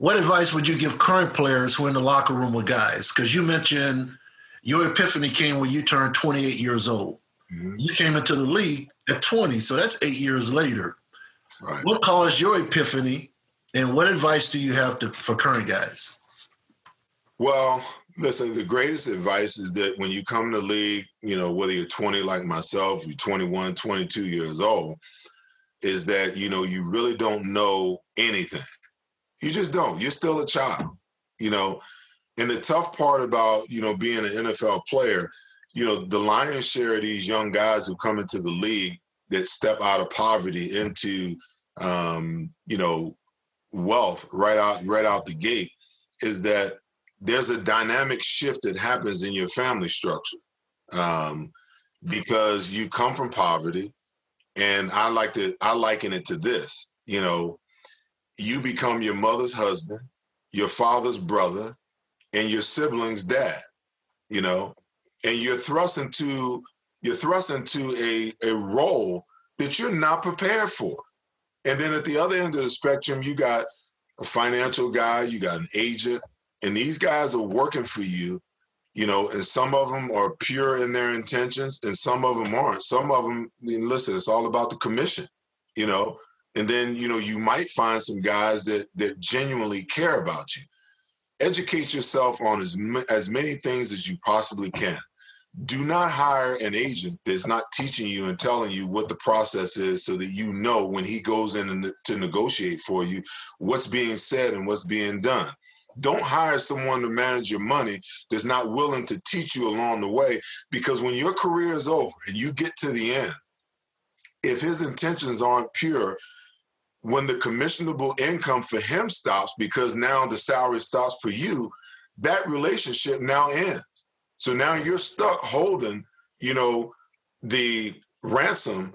[0.01, 3.13] what advice would you give current players who are in the locker room with guys?
[3.13, 4.17] Because you mentioned
[4.63, 7.19] your epiphany came when you turned 28 years old.
[7.53, 7.77] Mm-hmm.
[7.79, 10.97] You came into the league at 20, so that's eight years later.
[11.63, 11.85] Right.
[11.85, 13.33] What caused your epiphany,
[13.75, 16.17] and what advice do you have to, for current guys?
[17.39, 17.85] Well,
[18.19, 21.73] listen, the greatest advice is that when you come to the league, you know, whether
[21.73, 24.99] you're 20 like myself, you're 21, 22 years old,
[25.83, 28.61] is that, you know, you really don't know anything.
[29.41, 30.01] You just don't.
[30.01, 30.97] You're still a child,
[31.39, 31.81] you know.
[32.37, 35.31] And the tough part about, you know, being an NFL player,
[35.73, 39.49] you know, the lion's share of these young guys who come into the league that
[39.49, 41.37] step out of poverty into,
[41.81, 43.17] um, you know,
[43.73, 45.71] wealth right out right out the gate
[46.23, 46.79] is that
[47.21, 50.39] there's a dynamic shift that happens in your family structure
[50.93, 51.53] um,
[52.05, 53.93] because you come from poverty,
[54.57, 56.91] and I like to I liken it to this.
[57.07, 57.59] You know,
[58.39, 60.01] you become your mother's husband,
[60.53, 61.75] your father's brother,
[62.33, 63.61] and your sibling's dad,
[64.29, 64.75] you know,
[65.25, 66.63] and you're thrust into
[67.03, 69.25] you're thrust into a, a role
[69.59, 70.97] that you're not prepared for.
[71.65, 73.65] And then at the other end of the spectrum, you got
[74.21, 76.23] a financial guy, you got an agent,
[76.63, 78.41] and these guys are working for you,
[78.93, 82.55] you know, and some of them are pure in their intentions and some of them
[82.55, 82.83] aren't.
[82.83, 85.27] Some of them, I mean, listen, it's all about the commission,
[85.77, 86.19] you know,
[86.57, 90.63] and then you know you might find some guys that that genuinely care about you
[91.41, 92.77] educate yourself on as
[93.09, 94.99] as many things as you possibly can
[95.65, 99.77] do not hire an agent that's not teaching you and telling you what the process
[99.77, 103.23] is so that you know when he goes in to negotiate for you
[103.59, 105.51] what's being said and what's being done.
[105.99, 110.09] Don't hire someone to manage your money that's not willing to teach you along the
[110.09, 110.41] way
[110.71, 113.35] because when your career is over and you get to the end
[114.43, 116.17] if his intentions aren't pure
[117.03, 121.71] when the commissionable income for him stops because now the salary stops for you
[122.19, 124.07] that relationship now ends
[124.41, 126.05] so now you're stuck holding
[126.41, 126.93] you know
[127.43, 128.93] the ransom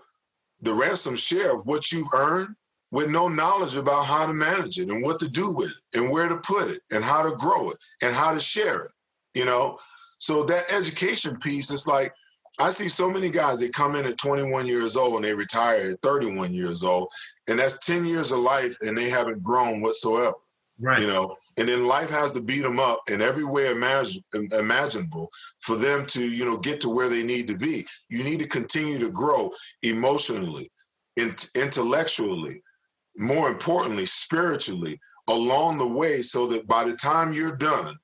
[0.61, 2.53] the ransom share of what you earned
[2.91, 6.09] with no knowledge about how to manage it and what to do with it and
[6.09, 8.91] where to put it and how to grow it and how to share it
[9.35, 9.77] you know?
[10.17, 12.11] So that education piece is like
[12.57, 15.91] i see so many guys they come in at 21 years old and they retire
[15.91, 17.09] at 31 years old
[17.49, 20.35] and that's 10 years of life and they haven't grown whatsoever
[20.79, 21.01] right.
[21.01, 25.29] you know and then life has to beat them up in every way imagine, imaginable
[25.61, 27.85] for them to you know get to where they need to be.
[28.09, 29.51] You need to continue to grow
[29.83, 30.69] emotionally
[31.15, 32.61] in, intellectually
[33.17, 34.99] more importantly, spiritually
[35.29, 37.95] along the way so that by the time you're done,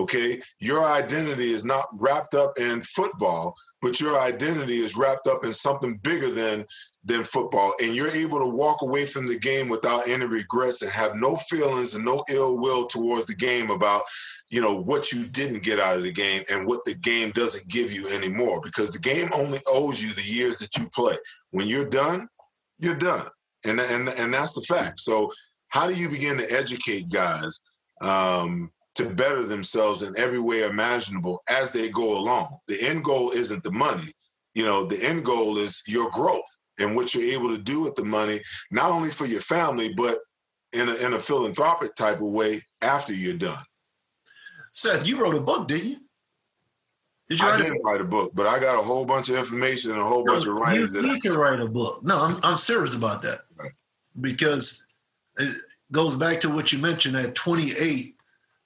[0.00, 5.44] okay, your identity is not wrapped up in football, but your identity is wrapped up
[5.44, 6.64] in something bigger than
[7.04, 7.72] than football.
[7.82, 11.36] And you're able to walk away from the game without any regrets and have no
[11.36, 14.02] feelings and no ill will towards the game about,
[14.50, 17.66] you know, what you didn't get out of the game and what the game doesn't
[17.68, 18.60] give you anymore.
[18.62, 21.14] Because the game only owes you the years that you play.
[21.52, 22.28] When you're done,
[22.78, 23.26] you're done
[23.64, 25.00] and and and that's the fact.
[25.00, 25.32] So
[25.68, 27.62] how do you begin to educate guys
[28.02, 32.58] um, to better themselves in every way imaginable as they go along?
[32.68, 34.12] The end goal isn't the money.
[34.54, 37.94] You know, the end goal is your growth and what you're able to do with
[37.94, 40.18] the money, not only for your family, but
[40.72, 43.62] in a, in a philanthropic type of way after you're done.
[44.72, 45.96] Seth, you wrote a book, didn't you?
[47.28, 49.92] Did you I didn't write a book, but I got a whole bunch of information
[49.92, 50.94] and a whole no, bunch of writings.
[50.94, 52.02] You need to write a book.
[52.02, 53.70] No, I'm, I'm serious about that right.
[54.20, 54.84] because
[55.38, 55.56] it
[55.92, 57.16] goes back to what you mentioned.
[57.16, 58.16] At 28,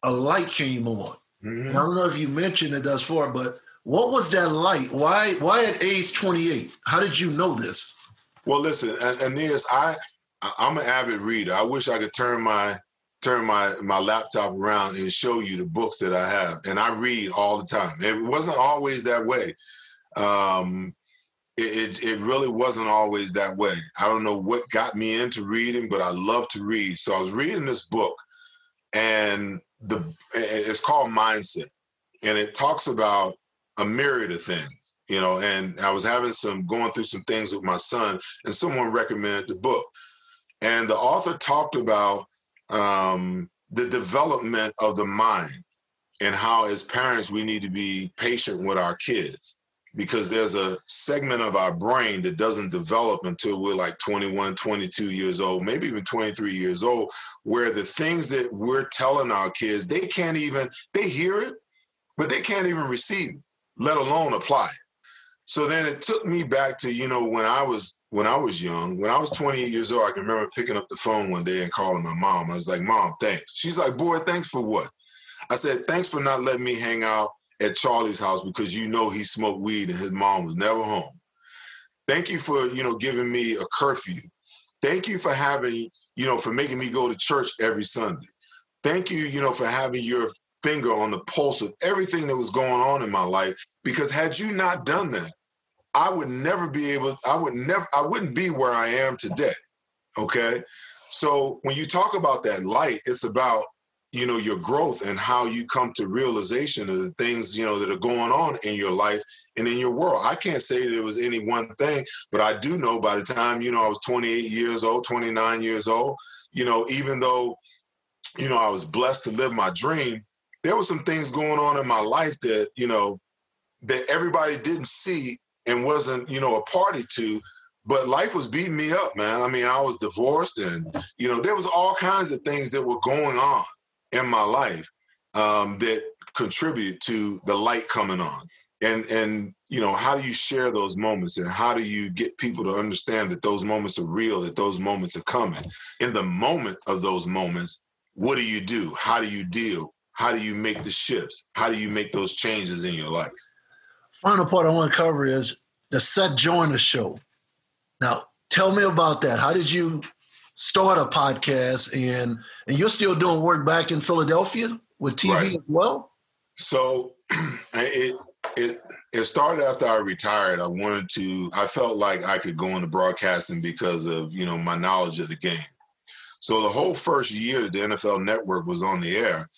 [0.05, 1.17] a light came on.
[1.45, 1.71] Mm-hmm.
[1.71, 4.91] I don't know if you mentioned it thus far, but what was that light?
[4.93, 5.33] Why?
[5.41, 6.71] Why at age 28?
[6.87, 7.95] How did you know this?
[8.47, 9.95] Well, listen, Aeneas, I
[10.59, 11.55] I'm an avid reader.
[11.55, 12.77] I wish I could turn my
[13.23, 16.95] turn my my laptop around and show you the books that I have, and I
[16.95, 17.97] read all the time.
[18.01, 19.55] It wasn't always that way.
[20.17, 20.95] Um,
[21.57, 23.75] it, it, it really wasn't always that way.
[24.01, 26.99] I don't know what got me into reading, but I love to read.
[26.99, 28.17] So I was reading this book,
[28.93, 31.71] and the it's called Mindset,
[32.23, 33.35] and it talks about
[33.79, 34.71] a myriad of things
[35.09, 38.55] you know and i was having some going through some things with my son and
[38.55, 39.85] someone recommended the book.
[40.63, 42.25] And the author talked about
[42.71, 45.53] um, the development of the mind
[46.21, 49.57] and how as parents we need to be patient with our kids
[49.97, 55.11] because there's a segment of our brain that doesn't develop until we're like 21 22
[55.11, 57.11] years old maybe even 23 years old
[57.43, 61.55] where the things that we're telling our kids they can't even they hear it
[62.17, 63.43] but they can't even receive it
[63.79, 64.71] let alone apply it
[65.45, 68.63] so then it took me back to you know when i was when I was
[68.63, 71.43] young, when I was 28 years old, I can remember picking up the phone one
[71.43, 72.49] day and calling my mom.
[72.49, 73.57] I was like, Mom, thanks.
[73.57, 74.89] She's like, Boy, thanks for what?
[75.51, 77.31] I said, Thanks for not letting me hang out
[77.63, 81.11] at Charlie's house because you know he smoked weed and his mom was never home.
[82.07, 84.21] Thank you for, you know, giving me a curfew.
[84.83, 88.27] Thank you for having, you know, for making me go to church every Sunday.
[88.83, 90.29] Thank you, you know, for having your
[90.63, 93.55] finger on the pulse of everything that was going on in my life.
[93.83, 95.33] Because had you not done that,
[95.95, 99.53] I would never be able, I would never, I wouldn't be where I am today.
[100.19, 100.63] Okay.
[101.11, 103.65] So when you talk about that light, it's about,
[104.15, 107.81] you know, your growth and how you come to realization of the things, you know,
[107.81, 109.21] that are going on in your life
[109.59, 110.23] and in your world.
[110.25, 113.25] I can't say that it was any one thing, but I do know by the
[113.25, 116.17] time, you know, I was 28 years old, 29 years old,
[116.53, 117.57] you know, even though,
[118.39, 120.25] you know, I was blessed to live my dream,
[120.63, 123.19] there were some things going on in my life that, you know,
[123.83, 127.41] that everybody didn't see and wasn't, you know, a party to.
[127.85, 129.43] But life was beating me up, man.
[129.43, 130.87] I mean, I was divorced, and
[131.19, 133.65] you know, there was all kinds of things that were going on
[134.15, 134.89] in my life
[135.35, 136.03] um, that
[136.35, 138.47] contribute to the light coming on.
[138.83, 142.37] And and you know, how do you share those moments, and how do you get
[142.39, 145.63] people to understand that those moments are real, that those moments are coming?
[146.01, 147.83] In the moment of those moments,
[148.15, 148.95] what do you do?
[148.99, 149.91] How do you deal?
[150.13, 151.51] How do you make the shifts?
[151.55, 153.33] How do you make those changes in your life?
[154.25, 155.59] final part I want to cover is
[155.91, 157.19] the Seth Joyner show.
[158.01, 159.39] Now, tell me about that.
[159.39, 160.01] How did you
[160.55, 165.53] start a podcast and and you're still doing work back in Philadelphia with TV right.
[165.53, 166.13] as well?
[166.57, 167.15] So
[167.75, 168.17] it
[168.57, 168.81] it
[169.13, 170.61] it started after I retired.
[170.61, 171.51] I wanted to.
[171.55, 175.29] I felt like I could go into broadcasting because of you know my knowledge of
[175.29, 175.59] the game.
[176.41, 179.49] So the whole first year that the NFL Network was on the air,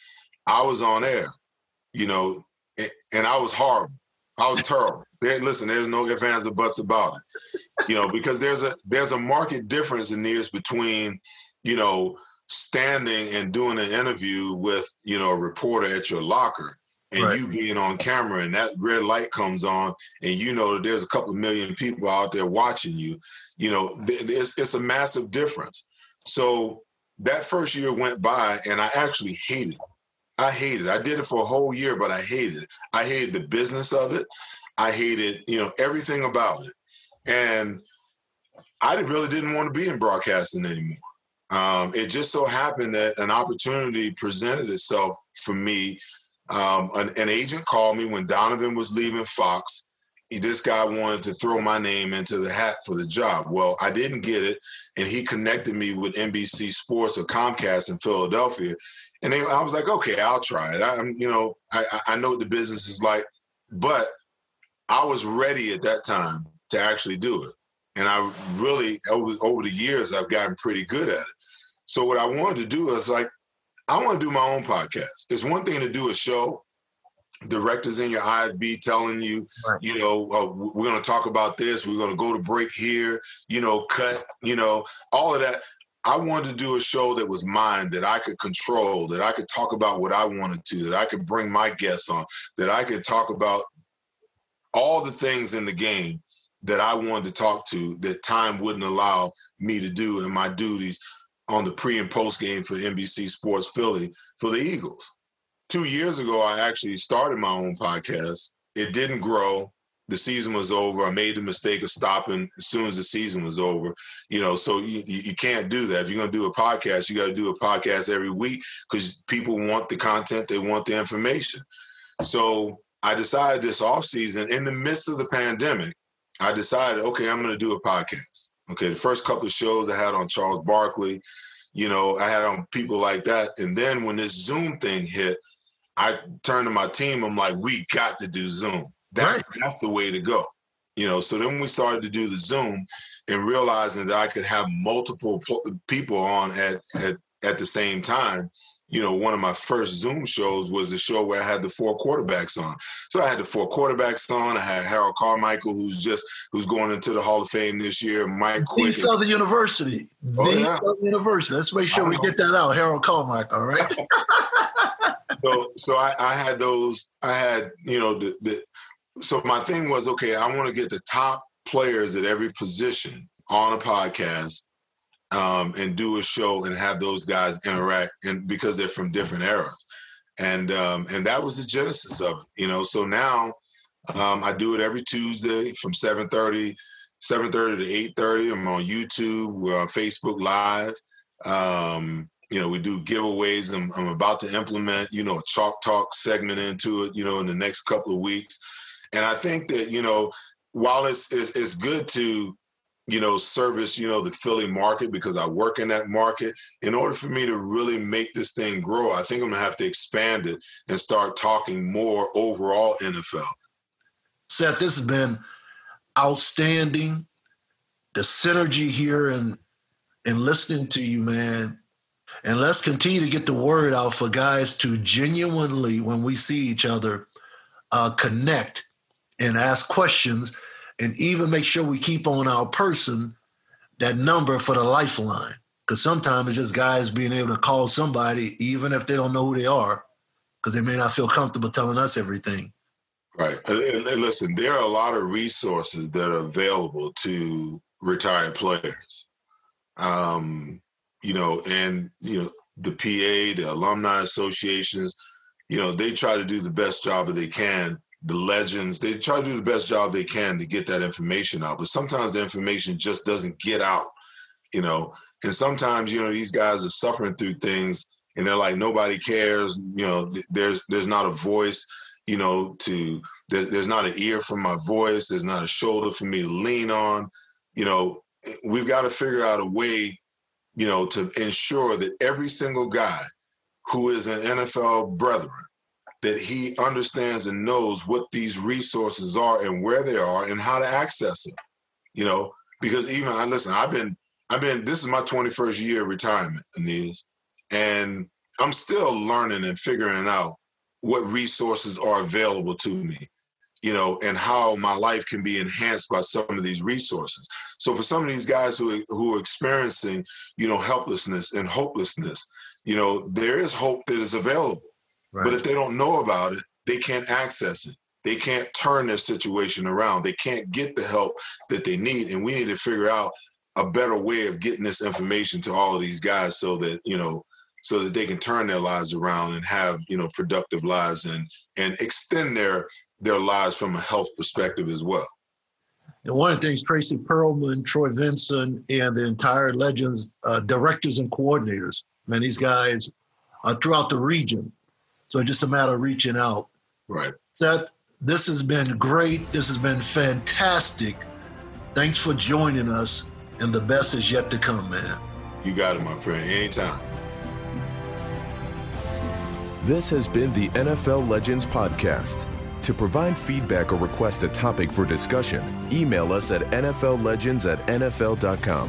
[0.46, 1.28] I was on air.
[1.92, 2.46] You know,
[3.14, 3.94] and I was horrible.
[4.38, 5.04] I was terrible.
[5.20, 7.55] There, listen, there's no ifs, ands, or buts about it.
[7.88, 11.20] You know, because there's a there's a market difference in years between,
[11.62, 12.16] you know,
[12.48, 16.78] standing and doing an interview with, you know, a reporter at your locker
[17.12, 17.38] and right.
[17.38, 21.02] you being on camera and that red light comes on and you know that there's
[21.02, 23.18] a couple of million people out there watching you,
[23.56, 25.86] you know, it's, it's a massive difference.
[26.24, 26.82] So
[27.20, 29.80] that first year went by and I actually hated it.
[30.38, 30.90] I hated it.
[30.90, 32.68] I did it for a whole year, but I hated it.
[32.92, 34.26] I hated the business of it.
[34.76, 36.72] I hated, you know, everything about it.
[37.26, 37.80] And
[38.82, 40.96] I really didn't want to be in broadcasting anymore.
[41.50, 45.98] Um, it just so happened that an opportunity presented itself for me.
[46.48, 49.86] Um, an, an, agent called me when Donovan was leaving Fox.
[50.28, 53.46] He, this guy wanted to throw my name into the hat for the job.
[53.48, 54.58] Well, I didn't get it,
[54.96, 58.74] and he connected me with NBC Sports or Comcast in Philadelphia.
[59.22, 60.82] And they, I was like, okay, I'll try it.
[60.82, 63.24] I, am you know, I, I know what the business is like,
[63.70, 64.08] but
[64.88, 67.52] I was ready at that time to actually do it.
[67.96, 71.34] And I really, over, over the years, I've gotten pretty good at it.
[71.86, 73.28] So what I wanted to do is like,
[73.88, 75.30] I want to do my own podcast.
[75.30, 76.64] It's one thing to do a show,
[77.48, 79.78] directors in your IFB telling you, right.
[79.80, 81.86] you know, uh, we're going to talk about this.
[81.86, 85.62] We're going to go to break here, you know, cut, you know, all of that.
[86.04, 89.32] I wanted to do a show that was mine, that I could control, that I
[89.32, 92.24] could talk about what I wanted to, that I could bring my guests on,
[92.58, 93.62] that I could talk about
[94.72, 96.22] all the things in the game
[96.66, 100.48] that I wanted to talk to that time wouldn't allow me to do in my
[100.48, 100.98] duties
[101.48, 105.10] on the pre and post game for NBC Sports Philly for the Eagles.
[105.68, 108.52] Two years ago, I actually started my own podcast.
[108.74, 109.72] It didn't grow.
[110.08, 111.02] The season was over.
[111.02, 113.92] I made the mistake of stopping as soon as the season was over.
[114.28, 116.02] You know, so you, you can't do that.
[116.02, 118.62] If you're going to do a podcast, you got to do a podcast every week
[118.88, 121.60] because people want the content, they want the information.
[122.22, 125.94] So I decided this off season in the midst of the pandemic,
[126.40, 128.50] I decided, okay, I'm going to do a podcast.
[128.70, 131.20] Okay, the first couple of shows I had on Charles Barkley,
[131.72, 133.50] you know, I had on people like that.
[133.58, 135.38] And then when this Zoom thing hit,
[135.96, 137.22] I turned to my team.
[137.22, 138.86] I'm like, we got to do Zoom.
[139.12, 139.58] That's right.
[139.60, 140.44] that's the way to go.
[140.96, 142.84] You know, so then we started to do the Zoom
[143.28, 145.42] and realizing that I could have multiple
[145.86, 148.50] people on at, at at the same time
[148.88, 151.70] you know, one of my first Zoom shows was a show where I had the
[151.70, 152.76] four quarterbacks on.
[153.10, 154.56] So I had the four quarterbacks on.
[154.56, 158.28] I had Harold Carmichael, who's just who's going into the Hall of Fame this year.
[158.28, 158.86] Mike Quick.
[158.86, 160.08] The Southern University.
[160.38, 160.76] Oh, the yeah.
[160.76, 161.56] Southern University.
[161.56, 162.76] Let's make sure we get that out.
[162.76, 163.82] Harold Carmichael, right?
[165.44, 167.08] so so I, I, had those.
[167.22, 168.62] I had you know the, the
[169.20, 170.36] so my thing was okay.
[170.36, 174.62] I want to get the top players at every position on a podcast
[175.32, 179.44] um, and do a show and have those guys interact and because they're from different
[179.44, 179.86] eras.
[180.38, 182.82] And um, and that was the genesis of it you know?
[182.82, 183.54] So now
[184.14, 186.76] um, i do it every tuesday from 7.30
[187.22, 190.94] 7.30 to 8.30 i'm on youtube we're on facebook live.
[191.44, 193.74] Um, you know we do giveaways.
[193.74, 197.40] I'm, I'm about to implement you know a chalk talk segment into it you know
[197.40, 198.60] in the next couple of weeks.
[199.14, 200.30] And i think that you know
[200.72, 202.56] while it's it's, it's good to
[203.06, 206.54] you know, service, you know, the Philly market because I work in that market.
[206.82, 209.76] In order for me to really make this thing grow, I think I'm gonna have
[209.76, 213.46] to expand it and start talking more overall NFL.
[214.48, 215.38] Seth, this has been
[216.18, 217.26] outstanding.
[218.14, 219.58] The synergy here and
[220.24, 221.78] and listening to you, man.
[222.44, 226.68] And let's continue to get the word out for guys to genuinely, when we see
[226.68, 227.28] each other,
[227.92, 228.84] uh, connect
[229.38, 230.56] and ask questions
[230.98, 233.34] and even make sure we keep on our person
[233.98, 235.54] that number for the lifeline.
[235.86, 239.46] Because sometimes it's just guys being able to call somebody, even if they don't know
[239.46, 240.04] who they are,
[240.60, 242.72] because they may not feel comfortable telling us everything.
[243.38, 243.58] Right.
[243.68, 243.78] And,
[244.20, 249.28] listen, there are a lot of resources that are available to retired players.
[249.98, 250.80] Um,
[251.22, 255.16] you know, and you know, the PA, the alumni associations,
[255.68, 258.98] you know, they try to do the best job that they can the legends.
[258.98, 261.88] They try to do the best job they can to get that information out, but
[261.88, 264.06] sometimes the information just doesn't get out,
[264.72, 265.14] you know.
[265.44, 268.06] And sometimes, you know, these guys are suffering through things
[268.36, 269.78] and they're like, nobody cares.
[269.94, 271.86] You know, there's there's not a voice,
[272.26, 275.28] you know, to there, there's not an ear for my voice.
[275.28, 277.30] There's not a shoulder for me to lean on.
[277.74, 278.22] You know,
[278.66, 280.18] we've got to figure out a way,
[280.74, 283.20] you know, to ensure that every single guy
[283.86, 285.65] who is an NFL brethren
[286.22, 290.78] that he understands and knows what these resources are and where they are and how
[290.78, 291.54] to access them.
[292.14, 294.16] You know, because even I listen, I've been
[294.50, 297.26] I've been this is my 21st year of retirement, Aeneas,
[297.70, 298.26] and
[298.60, 300.54] I'm still learning and figuring out
[301.00, 303.16] what resources are available to me,
[303.82, 307.46] you know, and how my life can be enhanced by some of these resources.
[307.78, 310.24] So for some of these guys who who are experiencing,
[310.56, 312.46] you know, helplessness and hopelessness,
[312.84, 314.82] you know, there is hope that is available.
[315.36, 315.44] Right.
[315.44, 317.94] But if they don't know about it, they can't access it.
[318.24, 320.22] They can't turn their situation around.
[320.22, 321.36] They can't get the help
[321.68, 322.30] that they need.
[322.30, 323.32] And we need to figure out
[323.76, 327.18] a better way of getting this information to all of these guys so that, you
[327.18, 327.44] know,
[327.82, 331.46] so that they can turn their lives around and have, you know, productive lives and
[331.76, 332.88] and extend their
[333.20, 335.28] their lives from a health perspective as well.
[336.24, 341.18] And one of the things Tracy Perlman, Troy Vincent, and the entire Legends uh, directors
[341.18, 343.10] and coordinators, man, these guys
[343.64, 344.72] are throughout the region.
[345.28, 346.68] So it's just a matter of reaching out.
[347.08, 347.32] Right.
[347.52, 347.88] Seth,
[348.20, 349.50] this has been great.
[349.52, 351.16] This has been fantastic.
[351.94, 353.26] Thanks for joining us,
[353.60, 355.18] and the best is yet to come, man.
[355.64, 356.42] You got it, my friend.
[356.48, 357.00] Anytime.
[359.84, 362.46] This has been the NFL Legends Podcast.
[362.82, 365.62] To provide feedback or request a topic for discussion,
[365.92, 368.88] email us at NFLLegends at NFL.com.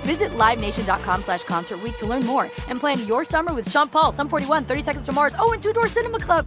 [0.00, 4.28] Visit LiveNation.com slash Concert to learn more and plan your summer with Sean Paul, Sum
[4.28, 6.46] 41, 30 Seconds to Mars, oh, and Two Door Cinema Club.